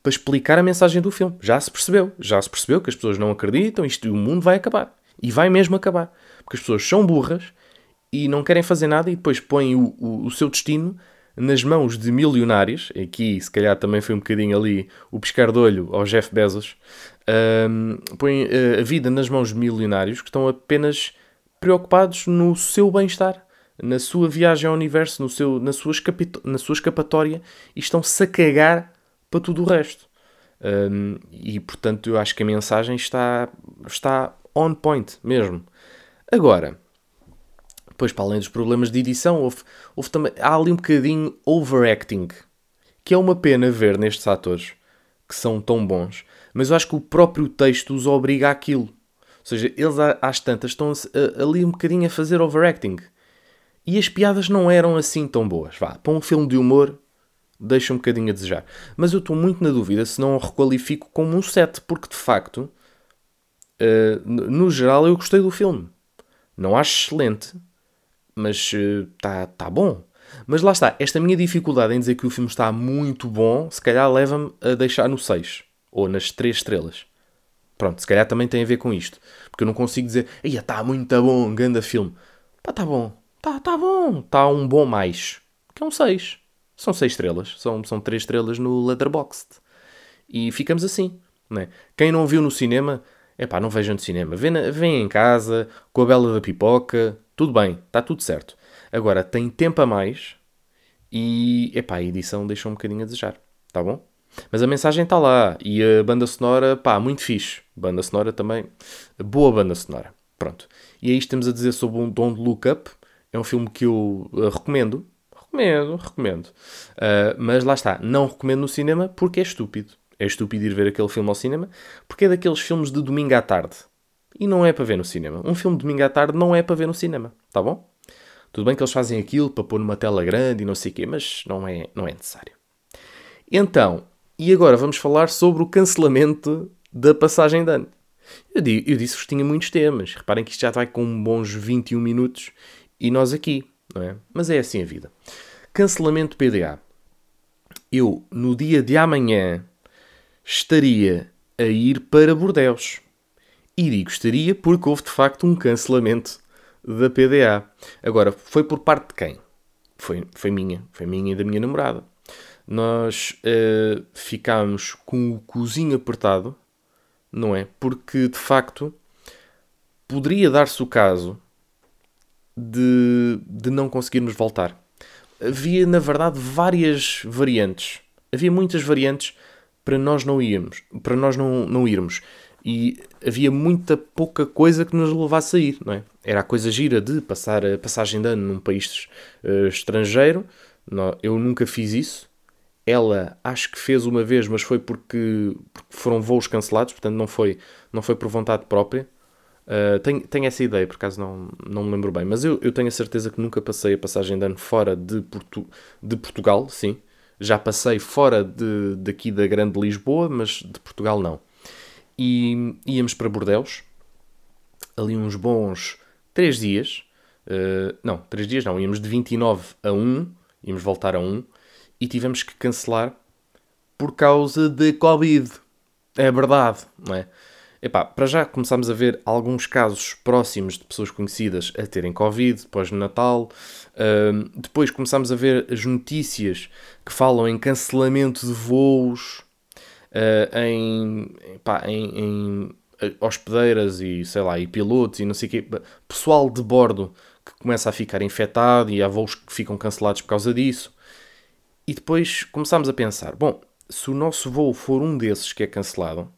para 0.02 0.10
explicar 0.10 0.58
a 0.58 0.62
mensagem 0.62 1.00
do 1.00 1.10
filme. 1.10 1.36
Já 1.40 1.60
se 1.60 1.70
percebeu. 1.70 2.12
Já 2.18 2.40
se 2.42 2.50
percebeu 2.50 2.80
que 2.80 2.90
as 2.90 2.96
pessoas 2.96 3.18
não 3.18 3.30
acreditam, 3.30 3.84
isto 3.84 4.10
o 4.10 4.16
mundo 4.16 4.42
vai 4.42 4.56
acabar. 4.56 4.96
E 5.22 5.30
vai 5.30 5.48
mesmo 5.48 5.76
acabar. 5.76 6.12
Porque 6.52 6.56
as 6.56 6.60
pessoas 6.60 6.86
são 6.86 7.06
burras 7.06 7.44
e 8.12 8.28
não 8.28 8.44
querem 8.44 8.62
fazer 8.62 8.86
nada 8.86 9.10
e 9.10 9.16
depois 9.16 9.40
põem 9.40 9.74
o, 9.74 9.94
o, 9.98 10.26
o 10.26 10.30
seu 10.30 10.50
destino 10.50 10.96
nas 11.34 11.64
mãos 11.64 11.96
de 11.96 12.12
milionários. 12.12 12.92
Aqui, 13.00 13.40
se 13.40 13.50
calhar, 13.50 13.74
também 13.76 14.02
foi 14.02 14.14
um 14.14 14.18
bocadinho 14.18 14.56
ali 14.56 14.86
o 15.10 15.18
pescar 15.18 15.50
de 15.50 15.58
olho 15.58 15.88
ao 15.92 16.04
Jeff 16.04 16.32
Bezos. 16.32 16.76
Um, 17.70 17.96
põem 18.18 18.44
uh, 18.44 18.80
a 18.80 18.82
vida 18.82 19.08
nas 19.08 19.30
mãos 19.30 19.48
de 19.48 19.54
milionários 19.54 20.20
que 20.20 20.28
estão 20.28 20.46
apenas 20.46 21.14
preocupados 21.58 22.26
no 22.26 22.54
seu 22.54 22.90
bem-estar 22.90 23.46
na 23.82 23.98
sua 23.98 24.28
viagem 24.28 24.68
ao 24.68 24.74
universo, 24.74 25.22
no 25.22 25.28
seu, 25.28 25.58
na, 25.58 25.72
sua 25.72 25.92
na 26.44 26.58
sua 26.58 26.74
escapatória 26.74 27.40
e 27.74 27.80
estão-se 27.80 28.22
a 28.22 28.26
cagar 28.26 28.92
para 29.30 29.40
tudo 29.40 29.62
o 29.62 29.64
resto. 29.64 30.06
Um, 30.60 31.18
e 31.32 31.58
portanto 31.58 32.10
eu 32.10 32.18
acho 32.18 32.36
que 32.36 32.42
a 32.42 32.46
mensagem 32.46 32.94
está, 32.94 33.48
está 33.86 34.36
on 34.54 34.74
point 34.74 35.18
mesmo. 35.24 35.64
Agora, 36.34 36.80
depois 37.86 38.10
para 38.10 38.24
além 38.24 38.38
dos 38.38 38.48
problemas 38.48 38.90
de 38.90 38.98
edição, 38.98 39.42
houve, 39.42 39.58
houve 39.94 40.08
também, 40.08 40.32
há 40.40 40.56
ali 40.56 40.72
um 40.72 40.76
bocadinho 40.76 41.36
overacting, 41.44 42.28
que 43.04 43.12
é 43.12 43.18
uma 43.18 43.36
pena 43.36 43.70
ver 43.70 43.98
nestes 43.98 44.26
atores 44.26 44.72
que 45.28 45.34
são 45.34 45.60
tão 45.60 45.86
bons, 45.86 46.24
mas 46.54 46.70
eu 46.70 46.76
acho 46.76 46.88
que 46.88 46.96
o 46.96 47.00
próprio 47.02 47.50
texto 47.50 47.94
os 47.94 48.06
obriga 48.06 48.48
àquilo. 48.48 48.84
Ou 48.84 49.44
seja, 49.44 49.70
eles 49.76 49.96
às 50.22 50.40
tantas 50.40 50.70
estão 50.70 50.90
ali 51.38 51.66
um 51.66 51.70
bocadinho 51.70 52.06
a 52.06 52.10
fazer 52.10 52.40
overacting. 52.40 52.96
E 53.86 53.98
as 53.98 54.08
piadas 54.08 54.48
não 54.48 54.70
eram 54.70 54.96
assim 54.96 55.28
tão 55.28 55.46
boas. 55.46 55.76
Vá, 55.76 55.98
para 55.98 56.12
um 56.14 56.20
filme 56.22 56.46
de 56.46 56.56
humor, 56.56 56.98
deixa 57.60 57.92
um 57.92 57.96
bocadinho 57.96 58.30
a 58.30 58.32
desejar. 58.32 58.64
Mas 58.96 59.12
eu 59.12 59.18
estou 59.18 59.36
muito 59.36 59.62
na 59.62 59.70
dúvida 59.70 60.06
se 60.06 60.18
não 60.18 60.34
o 60.34 60.38
requalifico 60.38 61.10
como 61.12 61.36
um 61.36 61.42
7, 61.42 61.82
porque 61.82 62.08
de 62.08 62.16
facto, 62.16 62.70
uh, 63.82 64.22
no 64.24 64.70
geral, 64.70 65.06
eu 65.06 65.14
gostei 65.14 65.40
do 65.40 65.50
filme. 65.50 65.90
Não 66.56 66.76
acho 66.76 67.06
excelente, 67.06 67.54
mas 68.34 68.72
está 68.72 69.44
uh, 69.44 69.46
tá 69.46 69.70
bom. 69.70 70.04
Mas 70.46 70.62
lá 70.62 70.72
está, 70.72 70.96
esta 70.98 71.20
minha 71.20 71.36
dificuldade 71.36 71.94
em 71.94 72.00
dizer 72.00 72.14
que 72.14 72.26
o 72.26 72.30
filme 72.30 72.48
está 72.48 72.72
muito 72.72 73.28
bom, 73.28 73.70
se 73.70 73.80
calhar 73.80 74.10
leva-me 74.10 74.52
a 74.60 74.74
deixar 74.74 75.08
no 75.08 75.18
6 75.18 75.64
ou 75.90 76.08
nas 76.08 76.30
3 76.30 76.56
estrelas. 76.56 77.06
Pronto, 77.76 78.00
se 78.00 78.06
calhar 78.06 78.26
também 78.26 78.48
tem 78.48 78.62
a 78.62 78.66
ver 78.66 78.76
com 78.76 78.92
isto. 78.92 79.18
Porque 79.50 79.64
eu 79.64 79.66
não 79.66 79.74
consigo 79.74 80.06
dizer, 80.06 80.28
ia, 80.44 80.60
está 80.60 80.82
muito 80.82 81.20
bom, 81.20 81.54
grande 81.54 81.82
filme. 81.82 82.14
Pá, 82.62 82.72
tá 82.72 82.84
bom, 82.84 83.12
tá, 83.40 83.58
tá 83.60 83.76
bom, 83.76 84.20
está 84.20 84.46
um 84.46 84.66
bom 84.66 84.86
mais. 84.86 85.40
Que 85.74 85.82
é 85.82 85.86
um 85.86 85.90
6. 85.90 86.38
São 86.76 86.92
6 86.92 87.12
estrelas, 87.12 87.54
são, 87.58 87.82
são 87.84 88.00
3 88.00 88.22
estrelas 88.22 88.58
no 88.58 88.86
Letterboxd. 88.86 89.48
E 90.28 90.50
ficamos 90.50 90.82
assim, 90.84 91.20
né? 91.50 91.68
Quem 91.96 92.10
não 92.10 92.26
viu 92.26 92.40
no 92.40 92.50
cinema, 92.50 93.02
é 93.38 93.46
pá, 93.46 93.60
não 93.60 93.70
vejam 93.70 93.94
no 93.94 94.00
cinema. 94.00 94.36
Vem 94.36 95.02
em 95.02 95.08
casa, 95.08 95.68
com 95.92 96.02
a 96.02 96.06
bela 96.06 96.34
da 96.34 96.40
pipoca, 96.40 97.18
tudo 97.36 97.52
bem, 97.52 97.78
está 97.86 98.02
tudo 98.02 98.22
certo. 98.22 98.56
Agora, 98.90 99.24
tem 99.24 99.48
tempo 99.48 99.80
a 99.82 99.86
mais 99.86 100.36
e, 101.10 101.70
epá, 101.74 101.96
a 101.96 102.02
edição 102.02 102.46
deixa 102.46 102.68
um 102.68 102.72
bocadinho 102.72 103.02
a 103.02 103.04
desejar, 103.04 103.36
tá 103.72 103.82
bom? 103.82 104.06
Mas 104.50 104.62
a 104.62 104.66
mensagem 104.66 105.04
está 105.04 105.18
lá 105.18 105.56
e 105.62 105.82
a 105.82 106.02
banda 106.02 106.26
sonora, 106.26 106.76
pá, 106.76 106.98
muito 106.98 107.22
fixe. 107.22 107.60
Banda 107.76 108.02
sonora 108.02 108.32
também, 108.32 108.66
boa 109.18 109.52
banda 109.52 109.74
sonora. 109.74 110.14
Pronto. 110.38 110.68
E 111.00 111.10
aí 111.10 111.18
estamos 111.18 111.46
a 111.46 111.52
dizer 111.52 111.72
sobre 111.72 112.00
um 112.00 112.10
Don't 112.10 112.40
Look 112.40 112.68
Up. 112.68 112.90
É 113.32 113.38
um 113.38 113.44
filme 113.44 113.70
que 113.70 113.84
eu 113.84 114.28
uh, 114.32 114.48
recomendo. 114.48 115.06
Recomendo, 115.34 115.96
recomendo. 115.96 116.46
Uh, 116.46 117.36
mas 117.38 117.62
lá 117.62 117.74
está, 117.74 117.98
não 118.02 118.26
recomendo 118.26 118.60
no 118.60 118.68
cinema 118.68 119.08
porque 119.08 119.40
é 119.40 119.42
estúpido. 119.42 119.92
É 120.22 120.26
estúpido 120.26 120.64
ir 120.64 120.72
ver 120.72 120.86
aquele 120.86 121.08
filme 121.08 121.28
ao 121.28 121.34
cinema 121.34 121.68
porque 122.06 122.26
é 122.26 122.28
daqueles 122.28 122.60
filmes 122.60 122.92
de 122.92 123.02
domingo 123.02 123.34
à 123.34 123.42
tarde. 123.42 123.74
E 124.38 124.46
não 124.46 124.64
é 124.64 124.72
para 124.72 124.84
ver 124.84 124.96
no 124.96 125.04
cinema. 125.04 125.42
Um 125.44 125.52
filme 125.52 125.76
de 125.76 125.82
domingo 125.82 126.04
à 126.04 126.08
tarde 126.08 126.38
não 126.38 126.54
é 126.54 126.62
para 126.62 126.76
ver 126.76 126.86
no 126.86 126.94
cinema, 126.94 127.34
tá 127.52 127.60
bom? 127.60 127.90
Tudo 128.52 128.64
bem 128.66 128.76
que 128.76 128.82
eles 128.84 128.92
fazem 128.92 129.18
aquilo 129.18 129.50
para 129.50 129.64
pôr 129.64 129.80
numa 129.80 129.96
tela 129.96 130.24
grande 130.24 130.62
e 130.62 130.64
não 130.64 130.76
sei 130.76 130.92
o 130.92 130.94
quê, 130.94 131.06
mas 131.06 131.42
não 131.44 131.66
é, 131.66 131.88
não 131.92 132.06
é 132.06 132.12
necessário. 132.12 132.52
Então, 133.50 134.04
e 134.38 134.52
agora 134.52 134.76
vamos 134.76 134.96
falar 134.96 135.28
sobre 135.28 135.60
o 135.60 135.66
cancelamento 135.66 136.70
da 136.92 137.12
passagem 137.12 137.64
de 137.64 137.72
ano. 137.72 137.88
Eu, 138.54 138.62
eu 138.86 138.96
disse 138.96 139.18
que 139.18 139.26
tinha 139.26 139.44
muitos 139.44 139.70
temas. 139.70 140.14
Reparem 140.14 140.44
que 140.44 140.52
isto 140.52 140.60
já 140.60 140.70
vai 140.70 140.86
com 140.86 141.24
bons 141.24 141.52
21 141.52 141.98
minutos 141.98 142.52
e 143.00 143.10
nós 143.10 143.32
aqui, 143.32 143.64
não 143.92 144.02
é? 144.02 144.14
Mas 144.32 144.50
é 144.50 144.60
assim 144.60 144.82
a 144.82 144.84
vida. 144.84 145.10
Cancelamento 145.72 146.36
PDA. 146.36 146.78
Eu, 147.90 148.24
no 148.30 148.54
dia 148.54 148.80
de 148.84 148.96
amanhã, 148.96 149.64
estaria 150.44 151.30
a 151.58 151.64
ir 151.64 152.00
para 152.00 152.34
Bordeus. 152.34 153.00
E 153.76 153.88
digo 153.88 154.10
estaria 154.10 154.54
porque 154.54 154.88
houve 154.88 155.02
de 155.02 155.10
facto 155.10 155.46
um 155.46 155.54
cancelamento 155.54 156.40
da 156.86 157.08
PDA. 157.08 157.64
Agora, 158.02 158.32
foi 158.32 158.64
por 158.64 158.80
parte 158.80 159.08
de 159.08 159.14
quem? 159.14 159.38
Foi, 159.96 160.26
foi 160.34 160.50
minha, 160.50 160.84
foi 160.92 161.06
minha 161.06 161.32
e 161.32 161.36
da 161.36 161.44
minha 161.44 161.60
namorada. 161.60 162.04
Nós 162.66 163.36
uh, 163.44 164.04
ficámos 164.12 164.94
com 165.06 165.32
o 165.32 165.40
cozinho 165.40 165.96
apertado, 165.96 166.56
não 167.30 167.54
é? 167.54 167.66
Porque 167.78 168.28
de 168.28 168.38
facto 168.38 168.94
poderia 170.06 170.50
dar-se 170.50 170.82
o 170.82 170.86
caso 170.86 171.40
de, 172.56 173.40
de 173.46 173.70
não 173.70 173.88
conseguirmos 173.88 174.34
voltar. 174.34 174.78
Havia, 175.40 175.86
na 175.86 175.98
verdade, 175.98 176.38
várias 176.38 177.22
variantes. 177.24 178.00
Havia 178.32 178.50
muitas 178.50 178.82
variantes 178.82 179.36
para 179.84 179.98
nós 179.98 180.24
não 180.24 180.40
irmos. 180.40 180.82
Para 181.02 181.16
nós 181.16 181.36
não, 181.36 181.66
não 181.66 181.86
irmos 181.86 182.22
e 182.64 182.98
havia 183.26 183.50
muita 183.50 183.96
pouca 183.96 184.46
coisa 184.46 184.84
que 184.84 184.94
nos 184.94 185.12
levasse 185.12 185.56
a 185.56 185.58
ir, 185.58 185.78
não 185.84 185.92
é? 185.94 186.04
Era 186.24 186.40
a 186.40 186.44
coisa 186.44 186.70
gira 186.70 187.00
de 187.00 187.20
passar 187.20 187.66
a 187.66 187.76
passagem 187.76 188.22
de 188.22 188.28
ano 188.28 188.54
num 188.54 188.60
país 188.60 189.08
uh, 189.42 189.66
estrangeiro. 189.66 190.46
Não, 190.88 191.16
eu 191.22 191.38
nunca 191.38 191.66
fiz 191.66 191.92
isso. 191.92 192.30
Ela 192.86 193.38
acho 193.42 193.70
que 193.70 193.78
fez 193.78 194.06
uma 194.06 194.24
vez, 194.24 194.48
mas 194.48 194.62
foi 194.62 194.78
porque, 194.78 195.56
porque 195.72 195.88
foram 195.90 196.20
voos 196.20 196.46
cancelados, 196.46 196.92
portanto 196.92 197.14
não 197.14 197.26
foi, 197.26 197.58
não 197.92 198.02
foi 198.02 198.14
por 198.14 198.28
vontade 198.28 198.66
própria. 198.66 199.08
Uh, 199.66 199.98
tenho, 200.00 200.20
tenho 200.26 200.44
essa 200.46 200.62
ideia, 200.62 200.86
por 200.86 200.96
acaso 200.96 201.20
não, 201.20 201.48
não 201.68 201.84
me 201.84 201.92
lembro 201.92 202.10
bem, 202.10 202.24
mas 202.24 202.44
eu, 202.44 202.58
eu 202.62 202.72
tenho 202.72 202.88
a 202.88 202.90
certeza 202.90 203.30
que 203.30 203.40
nunca 203.40 203.62
passei 203.62 203.94
a 203.94 203.98
passagem 203.98 204.36
de 204.38 204.44
ano 204.44 204.58
fora 204.58 204.96
de, 204.96 205.20
Portu 205.22 205.66
de 206.02 206.16
Portugal, 206.16 206.68
sim. 206.68 206.98
Já 207.42 207.58
passei 207.58 207.98
fora 207.98 208.44
de, 208.44 208.96
daqui 208.96 209.30
da 209.30 209.46
Grande 209.46 209.78
Lisboa, 209.78 210.28
mas 210.28 210.62
de 210.62 210.78
Portugal 210.80 211.20
não 211.20 211.40
e 212.18 212.76
íamos 212.86 213.14
para 213.14 213.28
Bordeus, 213.28 213.82
ali 214.96 215.16
uns 215.16 215.34
bons 215.34 215.98
3 216.34 216.58
dias, 216.58 217.04
uh, 217.46 217.96
não, 218.02 218.18
3 218.18 218.46
dias 218.46 218.64
não, 218.64 218.78
íamos 218.78 219.00
de 219.00 219.08
29 219.08 219.74
a 219.82 219.92
1, 219.92 220.30
íamos 220.64 220.82
voltar 220.82 221.16
a 221.16 221.20
1, 221.20 221.42
e 222.00 222.06
tivemos 222.06 222.42
que 222.42 222.54
cancelar 222.54 223.14
por 223.96 224.12
causa 224.12 224.68
de 224.68 224.92
Covid. 224.92 225.50
É 226.16 226.30
verdade, 226.30 226.80
não 226.98 227.14
é? 227.14 227.28
Epá, 227.82 228.04
para 228.04 228.26
já 228.26 228.44
começámos 228.44 228.88
a 228.88 228.94
ver 228.94 229.20
alguns 229.26 229.66
casos 229.66 230.14
próximos 230.14 230.78
de 230.78 230.84
pessoas 230.84 231.10
conhecidas 231.10 231.72
a 231.76 231.84
terem 231.84 232.12
Covid 232.12 232.62
depois 232.62 232.90
do 232.90 232.96
Natal. 232.96 233.50
Uh, 233.94 234.48
depois 234.54 234.88
começámos 234.88 235.32
a 235.32 235.34
ver 235.34 235.66
as 235.68 235.84
notícias 235.84 236.70
que 237.04 237.12
falam 237.12 237.48
em 237.48 237.58
cancelamento 237.58 238.46
de 238.46 238.52
voos 238.52 239.40
uh, 240.12 240.56
em, 240.56 241.34
pá, 241.64 241.82
em, 241.88 242.18
em 242.18 242.70
eh, 243.00 243.14
hospedeiras 243.18 244.00
e 244.00 244.24
sei 244.24 244.42
lá, 244.42 244.60
e 244.60 244.66
pilotos 244.68 245.18
e 245.18 245.24
não 245.24 245.34
sei 245.34 245.48
o 245.48 245.50
quê, 245.50 245.68
pessoal 246.06 246.48
de 246.48 246.62
bordo 246.62 247.12
que 247.44 247.52
começa 247.58 247.88
a 247.88 247.92
ficar 247.92 248.22
infectado 248.22 248.92
e 248.92 249.02
há 249.02 249.08
voos 249.08 249.34
que 249.34 249.52
ficam 249.52 249.76
cancelados 249.76 250.22
por 250.22 250.28
causa 250.28 250.54
disso. 250.54 250.94
E 251.84 251.94
depois 251.94 252.44
começámos 252.44 252.88
a 252.88 252.92
pensar: 252.92 253.34
bom, 253.34 253.60
se 253.88 254.08
o 254.08 254.14
nosso 254.14 254.48
voo 254.50 254.72
for 254.72 255.02
um 255.02 255.18
desses 255.18 255.52
que 255.52 255.64
é 255.64 255.66
cancelado, 255.66 256.32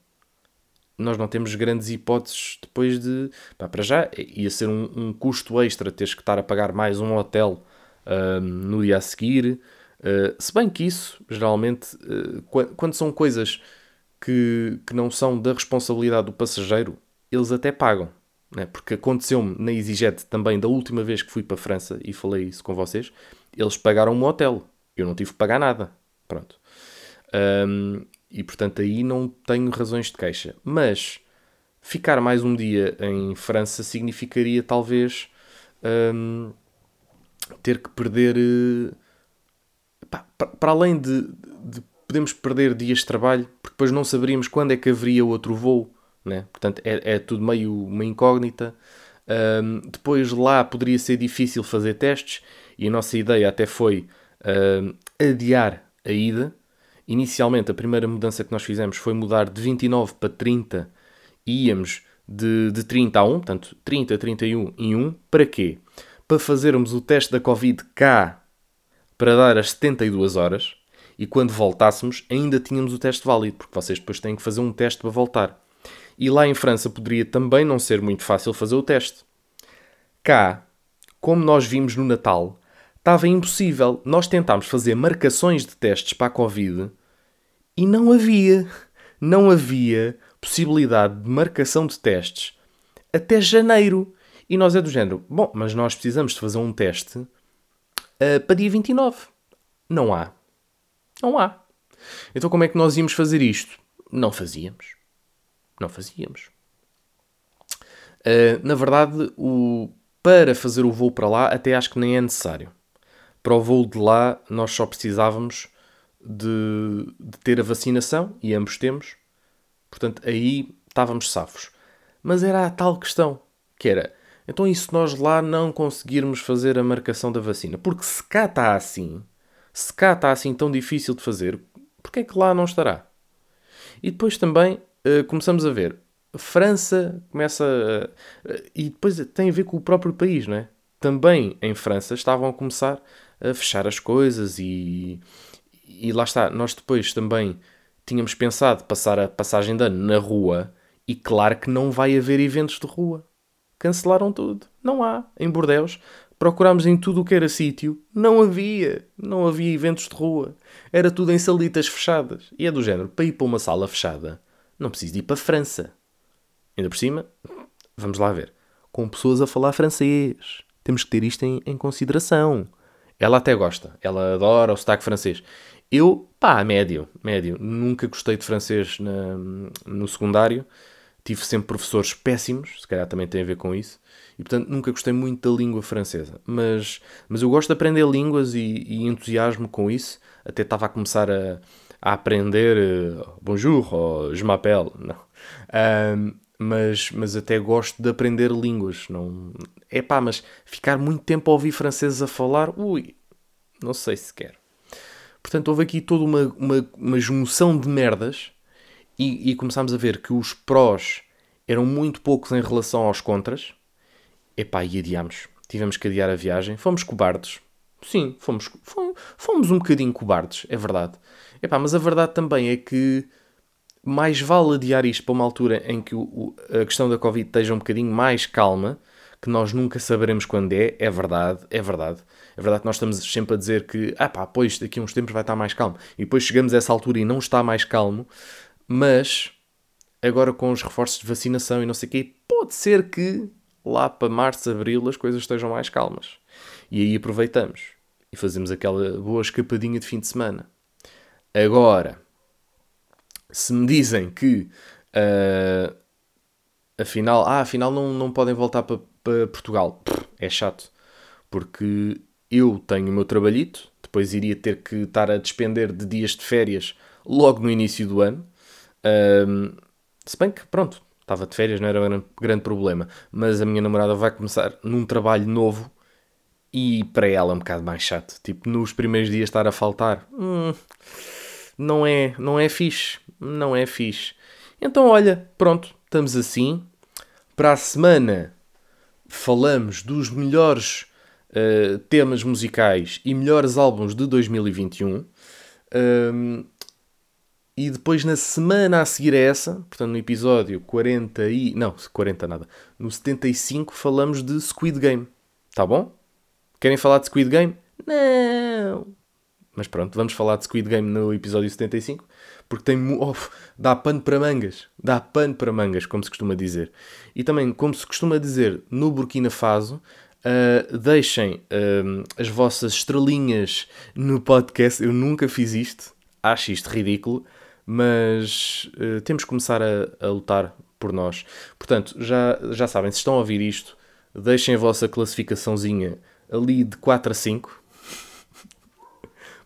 nós 0.96 1.18
não 1.18 1.26
temos 1.26 1.54
grandes 1.54 1.90
hipóteses 1.90 2.58
depois 2.62 3.00
de. 3.00 3.30
Pá, 3.58 3.68
para 3.68 3.82
já 3.82 4.10
ia 4.16 4.50
ser 4.50 4.68
um, 4.68 4.90
um, 4.96 5.12
custo 5.12 5.60
extra 5.62 5.90
teres 5.90 6.14
que 6.14 6.22
estar 6.22 6.38
a 6.38 6.42
pagar 6.42 6.72
mais 6.72 7.00
um 7.00 7.16
hotel 7.16 7.64
uh, 8.06 8.40
no 8.40 8.82
dia 8.82 8.96
a 8.96 9.00
seguir. 9.00 9.60
Uh, 10.00 10.34
se 10.38 10.52
bem 10.52 10.68
que 10.68 10.84
isso, 10.84 11.24
geralmente, 11.28 11.96
uh, 11.96 12.42
quando 12.76 12.94
são 12.94 13.10
coisas 13.10 13.60
que, 14.20 14.78
que 14.86 14.94
não 14.94 15.10
são 15.10 15.40
da 15.40 15.52
responsabilidade 15.52 16.26
do 16.26 16.32
passageiro, 16.32 16.96
eles 17.30 17.50
até 17.52 17.72
pagam. 17.72 18.08
Né? 18.54 18.66
Porque 18.66 18.94
aconteceu-me 18.94 19.56
na 19.58 19.72
EasyJet 19.72 20.26
também 20.26 20.60
da 20.60 20.68
última 20.68 21.02
vez 21.02 21.22
que 21.22 21.30
fui 21.30 21.42
para 21.42 21.56
a 21.56 21.58
França 21.58 21.98
e 22.04 22.12
falei 22.12 22.44
isso 22.44 22.62
com 22.62 22.74
vocês, 22.74 23.12
eles 23.56 23.76
pagaram 23.76 24.14
um 24.14 24.24
hotel. 24.24 24.64
Eu 24.96 25.06
não 25.06 25.14
tive 25.14 25.32
que 25.32 25.36
pagar 25.36 25.58
nada. 25.58 25.90
Pronto. 26.28 26.58
Um, 27.34 28.06
e 28.34 28.42
portanto 28.42 28.82
aí 28.82 29.04
não 29.04 29.28
tenho 29.28 29.70
razões 29.70 30.06
de 30.06 30.14
queixa. 30.14 30.56
Mas 30.64 31.20
ficar 31.80 32.20
mais 32.20 32.42
um 32.42 32.56
dia 32.56 32.96
em 32.98 33.36
França 33.36 33.84
significaria 33.84 34.60
talvez 34.60 35.28
um, 36.12 36.52
ter 37.62 37.80
que 37.80 37.88
perder. 37.90 38.36
Uh, 38.36 38.96
para 40.58 40.72
além 40.72 40.98
de, 40.98 41.22
de 41.62 41.80
podemos 42.08 42.32
perder 42.32 42.74
dias 42.74 42.98
de 42.98 43.06
trabalho, 43.06 43.48
porque 43.62 43.74
depois 43.74 43.92
não 43.92 44.02
saberíamos 44.02 44.48
quando 44.48 44.72
é 44.72 44.76
que 44.76 44.90
haveria 44.90 45.24
outro 45.24 45.54
voo, 45.54 45.94
né? 46.24 46.46
portanto 46.52 46.82
é, 46.84 47.14
é 47.14 47.18
tudo 47.20 47.42
meio 47.42 47.86
uma 47.86 48.04
incógnita. 48.04 48.74
Um, 49.26 49.80
depois 49.88 50.32
lá 50.32 50.62
poderia 50.62 50.98
ser 50.98 51.16
difícil 51.16 51.62
fazer 51.62 51.94
testes 51.94 52.42
e 52.76 52.88
a 52.88 52.90
nossa 52.90 53.16
ideia 53.16 53.48
até 53.48 53.64
foi 53.64 54.06
um, 54.44 54.94
adiar 55.18 55.84
a 56.04 56.10
ida. 56.10 56.54
Inicialmente, 57.06 57.70
a 57.70 57.74
primeira 57.74 58.08
mudança 58.08 58.42
que 58.42 58.52
nós 58.52 58.62
fizemos 58.62 58.96
foi 58.96 59.12
mudar 59.12 59.48
de 59.48 59.60
29 59.60 60.14
para 60.14 60.28
30 60.28 60.90
e 61.46 61.66
íamos 61.66 62.02
de, 62.26 62.70
de 62.72 62.84
30 62.84 63.18
a 63.18 63.24
1, 63.24 63.30
portanto 63.32 63.76
30, 63.84 64.18
31 64.18 64.72
e 64.78 64.94
1. 64.94 65.14
Para 65.30 65.44
quê? 65.44 65.78
Para 66.26 66.38
fazermos 66.38 66.94
o 66.94 67.00
teste 67.00 67.30
da 67.32 67.40
Covid 67.40 67.84
cá 67.94 68.42
para 69.18 69.36
dar 69.36 69.58
as 69.58 69.70
72 69.72 70.36
horas 70.36 70.76
e 71.18 71.26
quando 71.26 71.52
voltássemos 71.52 72.24
ainda 72.30 72.58
tínhamos 72.58 72.92
o 72.92 72.98
teste 72.98 73.26
válido, 73.26 73.56
porque 73.58 73.74
vocês 73.74 73.98
depois 73.98 74.18
têm 74.18 74.34
que 74.34 74.42
fazer 74.42 74.60
um 74.60 74.72
teste 74.72 75.00
para 75.00 75.10
voltar. 75.10 75.64
E 76.18 76.30
lá 76.30 76.46
em 76.46 76.54
França 76.54 76.88
poderia 76.88 77.24
também 77.24 77.64
não 77.64 77.78
ser 77.78 78.00
muito 78.00 78.22
fácil 78.22 78.52
fazer 78.52 78.74
o 78.74 78.82
teste. 78.82 79.24
Cá, 80.22 80.66
como 81.20 81.44
nós 81.44 81.66
vimos 81.66 81.96
no 81.96 82.04
Natal, 82.04 82.58
estava 83.04 83.28
impossível. 83.28 84.00
Nós 84.02 84.26
tentámos 84.26 84.66
fazer 84.66 84.94
marcações 84.94 85.66
de 85.66 85.76
testes 85.76 86.14
para 86.14 86.28
a 86.28 86.30
Covid 86.30 86.90
e 87.76 87.86
não 87.86 88.10
havia. 88.10 88.66
Não 89.20 89.50
havia 89.50 90.18
possibilidade 90.40 91.22
de 91.22 91.28
marcação 91.28 91.86
de 91.86 91.98
testes 91.98 92.58
até 93.12 93.40
janeiro. 93.40 94.14
E 94.48 94.56
nós 94.56 94.74
é 94.74 94.82
do 94.82 94.90
género, 94.90 95.24
bom, 95.28 95.50
mas 95.54 95.74
nós 95.74 95.94
precisamos 95.94 96.34
de 96.34 96.40
fazer 96.40 96.58
um 96.58 96.72
teste 96.72 97.18
uh, 97.18 98.40
para 98.46 98.56
dia 98.56 98.68
29. 98.68 99.28
Não 99.88 100.12
há. 100.12 100.32
Não 101.22 101.38
há. 101.38 101.62
Então 102.34 102.50
como 102.50 102.64
é 102.64 102.68
que 102.68 102.76
nós 102.76 102.96
íamos 102.96 103.12
fazer 103.12 103.40
isto? 103.40 103.78
Não 104.10 104.32
fazíamos. 104.32 104.96
Não 105.80 105.88
fazíamos. 105.88 106.50
Uh, 108.20 108.60
na 108.62 108.74
verdade, 108.74 109.32
o, 109.36 109.90
para 110.22 110.54
fazer 110.54 110.84
o 110.84 110.92
voo 110.92 111.10
para 111.10 111.28
lá, 111.28 111.46
até 111.46 111.74
acho 111.74 111.90
que 111.90 111.98
nem 111.98 112.16
é 112.16 112.20
necessário. 112.20 112.70
Para 113.44 113.54
o 113.54 113.60
voo 113.60 113.86
de 113.86 113.98
lá, 113.98 114.40
nós 114.48 114.72
só 114.72 114.86
precisávamos 114.86 115.68
de, 116.18 117.06
de 117.20 117.38
ter 117.40 117.60
a 117.60 117.62
vacinação, 117.62 118.36
e 118.42 118.54
ambos 118.54 118.78
temos. 118.78 119.16
Portanto, 119.90 120.22
aí 120.24 120.74
estávamos 120.88 121.30
safos. 121.30 121.70
Mas 122.22 122.42
era 122.42 122.64
a 122.64 122.70
tal 122.70 122.98
questão, 122.98 123.38
que 123.78 123.86
era, 123.86 124.14
então 124.48 124.66
e 124.66 124.74
se 124.74 124.90
nós 124.94 125.18
lá 125.18 125.42
não 125.42 125.70
conseguirmos 125.70 126.40
fazer 126.40 126.78
a 126.78 126.82
marcação 126.82 127.30
da 127.30 127.38
vacina? 127.38 127.76
Porque 127.76 128.02
se 128.02 128.22
cá 128.24 128.46
está 128.46 128.74
assim, 128.74 129.22
se 129.74 129.92
cá 129.92 130.14
está 130.14 130.32
assim 130.32 130.54
tão 130.54 130.70
difícil 130.70 131.14
de 131.14 131.22
fazer, 131.22 131.60
porquê 132.02 132.20
é 132.20 132.24
que 132.24 132.38
lá 132.38 132.54
não 132.54 132.64
estará? 132.64 133.06
E 134.02 134.10
depois 134.10 134.38
também 134.38 134.80
uh, 135.06 135.22
começamos 135.26 135.66
a 135.66 135.70
ver, 135.70 135.98
França 136.36 137.22
começa 137.30 137.62
a, 137.62 138.48
uh, 138.48 138.62
e 138.74 138.84
depois 138.84 139.18
tem 139.34 139.50
a 139.50 139.52
ver 139.52 139.64
com 139.64 139.76
o 139.76 139.82
próprio 139.82 140.14
país, 140.14 140.46
não 140.46 140.56
é? 140.56 140.68
Também 140.98 141.58
em 141.60 141.74
França 141.74 142.14
estavam 142.14 142.48
a 142.48 142.52
começar 142.54 143.02
a 143.40 143.52
fechar 143.54 143.86
as 143.86 143.98
coisas 143.98 144.58
e, 144.58 145.20
e 145.86 146.12
lá 146.12 146.24
está, 146.24 146.50
nós 146.50 146.74
depois 146.74 147.12
também 147.12 147.58
tínhamos 148.06 148.34
pensado 148.34 148.84
passar 148.84 149.18
a 149.18 149.28
passagem 149.28 149.76
de 149.76 149.84
ano 149.84 150.04
na 150.04 150.18
rua 150.18 150.72
e 151.06 151.14
claro 151.14 151.56
que 151.56 151.70
não 151.70 151.90
vai 151.90 152.16
haver 152.16 152.40
eventos 152.40 152.78
de 152.78 152.86
rua. 152.86 153.26
Cancelaram 153.78 154.32
tudo. 154.32 154.66
Não 154.82 155.02
há. 155.02 155.24
Em 155.38 155.50
Bordeus, 155.50 156.00
procurámos 156.38 156.86
em 156.86 156.96
tudo 156.96 157.20
o 157.20 157.24
que 157.24 157.34
era 157.34 157.48
sítio. 157.48 158.02
Não 158.14 158.40
havia. 158.40 159.06
Não 159.16 159.46
havia 159.46 159.72
eventos 159.72 160.08
de 160.08 160.14
rua. 160.14 160.56
Era 160.92 161.10
tudo 161.10 161.32
em 161.32 161.38
salitas 161.38 161.86
fechadas. 161.86 162.44
E 162.58 162.66
é 162.66 162.70
do 162.70 162.82
género, 162.82 163.08
para 163.08 163.26
ir 163.26 163.32
para 163.32 163.44
uma 163.44 163.58
sala 163.58 163.86
fechada, 163.86 164.40
não 164.78 164.90
preciso 164.90 165.18
ir 165.18 165.22
para 165.22 165.34
a 165.34 165.36
França. 165.36 165.92
Ainda 166.76 166.88
por 166.88 166.96
cima, 166.96 167.26
vamos 167.96 168.18
lá 168.18 168.32
ver. 168.32 168.52
Com 168.90 169.08
pessoas 169.08 169.40
a 169.40 169.46
falar 169.46 169.72
francês. 169.72 170.62
Temos 170.82 171.04
que 171.04 171.10
ter 171.10 171.24
isto 171.24 171.44
em, 171.44 171.60
em 171.66 171.76
consideração. 171.76 172.66
Ela 173.18 173.38
até 173.38 173.54
gosta. 173.54 173.96
Ela 174.00 174.34
adora 174.34 174.72
o 174.72 174.76
sotaque 174.76 175.04
francês. 175.04 175.42
Eu, 175.90 176.28
pá, 176.40 176.62
médio, 176.64 177.08
médio. 177.22 177.56
Nunca 177.60 178.06
gostei 178.06 178.36
de 178.36 178.44
francês 178.44 178.98
na, 178.98 179.36
no 179.86 180.08
secundário. 180.08 180.64
Tive 181.22 181.44
sempre 181.44 181.68
professores 181.68 182.12
péssimos, 182.12 182.82
se 182.82 182.86
calhar 182.86 183.06
também 183.06 183.26
tem 183.26 183.40
a 183.40 183.44
ver 183.44 183.56
com 183.56 183.74
isso. 183.74 183.98
E, 184.38 184.42
portanto, 184.42 184.68
nunca 184.68 184.90
gostei 184.90 185.12
muito 185.12 185.48
da 185.50 185.56
língua 185.56 185.82
francesa. 185.82 186.40
Mas, 186.44 187.00
mas 187.28 187.40
eu 187.40 187.48
gosto 187.48 187.68
de 187.68 187.72
aprender 187.72 188.06
línguas 188.06 188.54
e, 188.54 188.84
e 188.86 189.04
entusiasmo 189.04 189.68
com 189.68 189.90
isso. 189.90 190.18
Até 190.44 190.62
estava 190.62 190.86
a 190.86 190.88
começar 190.88 191.30
a, 191.30 191.60
a 192.02 192.12
aprender 192.12 192.76
uh, 192.76 193.38
bonjour 193.40 193.94
ou 193.94 194.34
je 194.34 194.44
m'appelle. 194.44 194.90
Não. 194.98 195.16
Um, 196.16 196.34
mas, 196.58 197.10
mas 197.10 197.36
até 197.36 197.58
gosto 197.58 198.02
de 198.02 198.08
aprender 198.08 198.50
línguas. 198.50 199.08
Não... 199.08 199.52
É 199.90 200.02
pá, 200.02 200.20
mas 200.20 200.42
ficar 200.64 200.98
muito 200.98 201.22
tempo 201.22 201.50
a 201.50 201.54
ouvir 201.54 201.72
franceses 201.72 202.22
a 202.22 202.26
falar, 202.26 202.78
ui, 202.78 203.14
não 203.82 203.94
sei 203.94 204.16
se 204.16 204.32
quero. 204.32 204.56
Portanto, 205.42 205.68
houve 205.68 205.82
aqui 205.82 206.00
toda 206.00 206.24
uma, 206.24 206.54
uma, 206.56 206.90
uma 206.96 207.20
junção 207.20 207.78
de 207.78 207.88
merdas 207.88 208.50
e, 209.18 209.50
e 209.50 209.54
começámos 209.54 209.92
a 209.92 209.96
ver 209.96 210.22
que 210.22 210.32
os 210.32 210.54
prós 210.54 211.22
eram 211.68 211.84
muito 211.84 212.20
poucos 212.20 212.52
em 212.52 212.60
relação 212.60 213.02
aos 213.02 213.20
contras. 213.20 213.74
Epá, 214.56 214.84
e 214.84 214.98
adiámos. 214.98 215.48
Tivemos 215.68 215.96
que 215.96 216.08
adiar 216.08 216.30
a 216.30 216.36
viagem. 216.36 216.76
Fomos 216.76 217.02
cobardes. 217.02 217.60
Sim, 218.02 218.36
fomos, 218.38 218.70
fomos, 218.82 219.14
fomos 219.36 219.70
um 219.70 219.78
bocadinho 219.78 220.12
cobardes, 220.12 220.66
é 220.68 220.76
verdade. 220.76 221.18
Epá, 221.62 221.78
mas 221.78 221.94
a 221.94 221.98
verdade 221.98 222.34
também 222.34 222.68
é 222.68 222.76
que 222.76 223.26
mais 224.04 224.40
vale 224.40 224.74
adiar 224.74 225.04
isto 225.04 225.24
para 225.24 225.32
uma 225.32 225.44
altura 225.44 225.82
em 225.90 226.00
que 226.00 226.14
o, 226.14 226.54
a 226.70 226.84
questão 226.84 227.08
da 227.08 227.18
Covid 227.18 227.46
esteja 227.46 227.74
um 227.74 227.78
bocadinho 227.78 228.12
mais 228.12 228.46
calma, 228.46 228.98
que 229.40 229.50
nós 229.50 229.72
nunca 229.72 229.98
saberemos 229.98 230.44
quando 230.44 230.72
é, 230.72 230.94
é 230.98 231.10
verdade, 231.10 231.66
é 231.70 231.82
verdade. 231.82 232.22
É 232.56 232.62
verdade 232.62 232.80
que 232.80 232.86
nós 232.86 232.96
estamos 232.96 233.32
sempre 233.32 233.54
a 233.54 233.58
dizer 233.58 233.86
que, 233.86 234.14
ah 234.18 234.28
pá, 234.28 234.46
pois 234.46 234.78
daqui 234.78 234.98
a 234.98 235.02
uns 235.02 235.12
tempos 235.12 235.32
vai 235.32 235.42
estar 235.42 235.54
mais 235.54 235.74
calmo. 235.74 235.96
E 236.16 236.24
depois 236.24 236.44
chegamos 236.44 236.72
a 236.72 236.78
essa 236.78 236.92
altura 236.92 237.18
e 237.18 237.24
não 237.24 237.38
está 237.38 237.62
mais 237.62 237.84
calmo, 237.84 238.26
mas 238.88 239.52
agora 240.22 240.52
com 240.52 240.72
os 240.72 240.82
reforços 240.82 241.20
de 241.20 241.26
vacinação 241.26 241.82
e 241.82 241.86
não 241.86 241.94
sei 241.94 242.08
o 242.08 242.12
quê, 242.12 242.34
pode 242.48 242.74
ser 242.74 243.10
que 243.10 243.50
lá 243.84 244.08
para 244.08 244.28
março, 244.28 244.70
abril 244.70 245.06
as 245.08 245.16
coisas 245.16 245.42
estejam 245.42 245.70
mais 245.70 245.88
calmas. 245.88 246.38
E 246.90 247.02
aí 247.02 247.16
aproveitamos 247.16 247.82
e 248.32 248.36
fazemos 248.36 248.70
aquela 248.70 249.20
boa 249.20 249.42
escapadinha 249.42 250.00
de 250.00 250.06
fim 250.06 250.18
de 250.18 250.26
semana. 250.26 250.70
Agora, 251.52 252.23
se 253.54 253.72
me 253.72 253.86
dizem 253.86 254.30
que 254.30 254.68
uh, 255.14 255.94
afinal, 256.98 257.46
ah, 257.46 257.60
afinal 257.60 257.90
não, 257.90 258.12
não 258.12 258.32
podem 258.32 258.54
voltar 258.54 258.82
para, 258.82 258.98
Portugal, 259.48 260.02
é 260.38 260.50
chato, 260.50 260.90
porque 261.50 262.20
eu 262.50 262.78
tenho 262.86 263.08
o 263.08 263.12
meu 263.12 263.24
trabalhito, 263.24 263.90
depois 264.02 264.34
iria 264.34 264.56
ter 264.56 264.82
que 264.82 264.96
estar 264.96 265.30
a 265.30 265.38
despender 265.38 265.92
de 265.92 266.04
dias 266.06 266.32
de 266.32 266.44
férias 266.44 266.94
logo 267.24 267.60
no 267.60 267.70
início 267.70 268.06
do 268.06 268.20
ano. 268.20 268.46
Um, 269.46 269.72
se 270.26 270.36
bem 270.38 270.50
que, 270.50 270.66
pronto, 270.66 271.02
estava 271.20 271.46
de 271.46 271.56
férias, 271.56 271.80
não 271.80 271.88
era 271.88 272.00
um 272.18 272.22
grande 272.40 272.62
problema. 272.62 273.08
Mas 273.32 273.60
a 273.60 273.66
minha 273.66 273.82
namorada 273.82 274.14
vai 274.14 274.30
começar 274.30 274.74
num 274.82 275.06
trabalho 275.06 275.46
novo 275.46 275.90
e 276.72 277.04
para 277.12 277.28
ela 277.28 277.52
é 277.52 277.54
um 277.54 277.58
bocado 277.58 277.82
mais 277.82 278.02
chato. 278.02 278.40
Tipo, 278.42 278.68
nos 278.68 278.92
primeiros 278.92 279.30
dias 279.30 279.48
estar 279.48 279.66
a 279.66 279.72
faltar. 279.72 280.26
Hum, 280.32 280.74
não 281.76 282.06
é, 282.06 282.34
não 282.38 282.58
é 282.58 282.68
fixe. 282.68 283.18
Não 283.40 283.74
é 283.74 283.86
fixe. 283.86 284.34
Então, 284.80 285.08
olha, 285.08 285.50
pronto, 285.58 285.94
estamos 286.04 286.36
assim. 286.36 286.84
Para 287.56 287.72
a 287.72 287.76
semana 287.76 288.54
falamos 289.26 290.02
dos 290.02 290.30
melhores 290.30 291.06
uh, 291.50 291.98
temas 292.10 292.42
musicais 292.42 293.20
e 293.24 293.34
melhores 293.34 293.76
álbuns 293.76 294.14
de 294.14 294.26
2021. 294.26 295.24
Um, 295.94 296.64
e 297.76 297.90
depois 297.90 298.24
na 298.24 298.36
semana 298.36 299.00
a 299.00 299.04
seguir 299.04 299.34
a 299.34 299.38
essa, 299.38 299.74
portanto 299.88 300.10
no 300.10 300.16
episódio 300.16 300.80
40 300.80 301.50
e... 301.50 301.74
Não, 301.74 301.94
40 302.12 302.46
nada. 302.46 302.68
No 302.98 303.10
75 303.10 303.92
falamos 303.94 304.42
de 304.42 304.60
Squid 304.60 304.98
Game. 305.00 305.26
Tá 305.74 305.84
bom? 305.84 306.16
Querem 306.80 306.96
falar 306.96 307.18
de 307.18 307.26
Squid 307.26 307.50
Game? 307.50 307.76
Não! 308.06 309.23
Mas 309.76 309.88
pronto, 309.88 310.16
vamos 310.16 310.32
falar 310.32 310.56
de 310.56 310.64
Squid 310.64 310.88
Game 310.88 311.08
no 311.08 311.32
episódio 311.32 311.68
75. 311.68 312.24
Porque 312.68 312.84
tem... 312.84 312.98
Oh, 313.20 313.34
dá 313.78 313.94
pano 313.94 314.20
para 314.20 314.38
mangas. 314.38 314.86
Dá 315.02 315.20
pano 315.20 315.54
para 315.54 315.72
mangas, 315.72 316.06
como 316.06 316.22
se 316.22 316.30
costuma 316.30 316.54
dizer. 316.54 316.92
E 317.34 317.42
também, 317.42 317.72
como 317.72 317.94
se 317.94 318.06
costuma 318.06 318.38
dizer 318.38 318.82
no 318.90 319.10
Burkina 319.10 319.50
Faso, 319.50 320.00
Uh, 320.44 320.98
deixem 320.98 321.54
uh, 321.54 322.22
as 322.36 322.48
vossas 322.48 322.92
estrelinhas 322.92 323.88
no 324.14 324.38
podcast. 324.38 325.02
Eu 325.02 325.10
nunca 325.10 325.48
fiz 325.48 325.72
isto, 325.72 326.12
acho 326.42 326.70
isto 326.70 326.90
ridículo, 326.90 327.46
mas 327.86 328.90
uh, 328.98 329.22
temos 329.22 329.44
que 329.44 329.48
começar 329.48 329.80
a, 329.80 330.10
a, 330.20 330.28
lutar 330.28 330.76
por 330.98 331.14
nós. 331.14 331.46
Portanto, 331.78 332.14
já, 332.18 332.58
já 332.72 332.86
sabem, 332.86 333.10
se 333.10 333.16
estão 333.16 333.34
a 333.34 333.38
ouvir 333.38 333.62
isto, 333.62 333.96
deixem 334.34 334.74
a 334.74 334.78
vossa 334.78 335.08
classificaçãozinha 335.08 336.18
ali 336.50 336.84
de 336.84 336.98
4 336.98 337.32
a 337.32 337.34
5. 337.34 337.82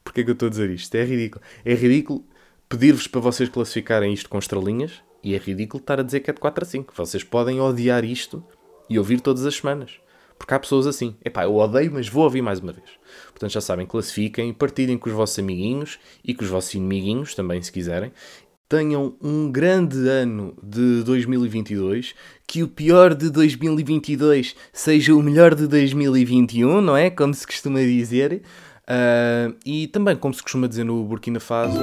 Porquê 0.09 0.25
que 0.25 0.31
eu 0.31 0.33
estou 0.33 0.47
a 0.47 0.51
dizer 0.51 0.71
isto? 0.71 0.95
É 0.95 1.05
ridículo. 1.05 1.45
É 1.67 1.75
ridículo 1.75 2.25
pedir-vos 2.67 3.07
para 3.07 3.21
vocês 3.21 3.47
classificarem 3.47 4.11
isto 4.11 4.27
com 4.31 4.39
estrelinhas 4.39 5.03
e 5.23 5.35
é 5.35 5.37
ridículo 5.37 5.83
estar 5.83 6.01
a 6.01 6.03
dizer 6.03 6.21
que 6.21 6.31
é 6.31 6.33
de 6.33 6.41
4 6.41 6.65
a 6.65 6.67
5. 6.67 6.95
Vocês 6.97 7.23
podem 7.23 7.61
odiar 7.61 8.03
isto 8.07 8.43
e 8.89 8.99
ouvir 8.99 9.21
todas 9.21 9.45
as 9.45 9.57
semanas. 9.57 10.01
Porque 10.39 10.55
há 10.55 10.59
pessoas 10.59 10.87
assim. 10.87 11.15
Epá, 11.23 11.45
eu 11.45 11.55
odeio, 11.55 11.93
mas 11.93 12.09
vou 12.09 12.25
ouvir 12.25 12.41
mais 12.41 12.59
uma 12.59 12.73
vez. 12.73 12.89
Portanto, 13.27 13.53
já 13.53 13.61
sabem, 13.61 13.85
classifiquem, 13.85 14.55
partilhem 14.55 14.97
com 14.97 15.11
os 15.11 15.15
vossos 15.15 15.39
amiguinhos 15.39 15.99
e 16.25 16.33
com 16.33 16.43
os 16.43 16.51
vossos 16.51 16.73
inimiguinhos 16.73 17.35
também, 17.35 17.61
se 17.61 17.71
quiserem. 17.71 18.11
Tenham 18.67 19.15
um 19.21 19.53
grande 19.53 20.09
ano 20.09 20.57
de 20.63 21.03
2022. 21.05 22.15
Que 22.47 22.63
o 22.63 22.69
pior 22.69 23.15
de 23.15 23.29
2022 23.29 24.57
seja 24.73 25.15
o 25.15 25.23
melhor 25.23 25.55
de 25.55 25.67
2021, 25.67 26.81
não 26.81 26.97
é? 26.97 27.11
Como 27.11 27.35
se 27.35 27.47
costuma 27.47 27.81
dizer. 27.81 28.41
Uh, 28.89 29.55
e 29.67 29.87
também, 29.89 30.17
como 30.17 30.33
se 30.33 30.43
costuma 30.43 30.67
dizer 30.67 30.85
no 30.85 31.05
Burkina 31.05 31.39
Faso. 31.39 31.79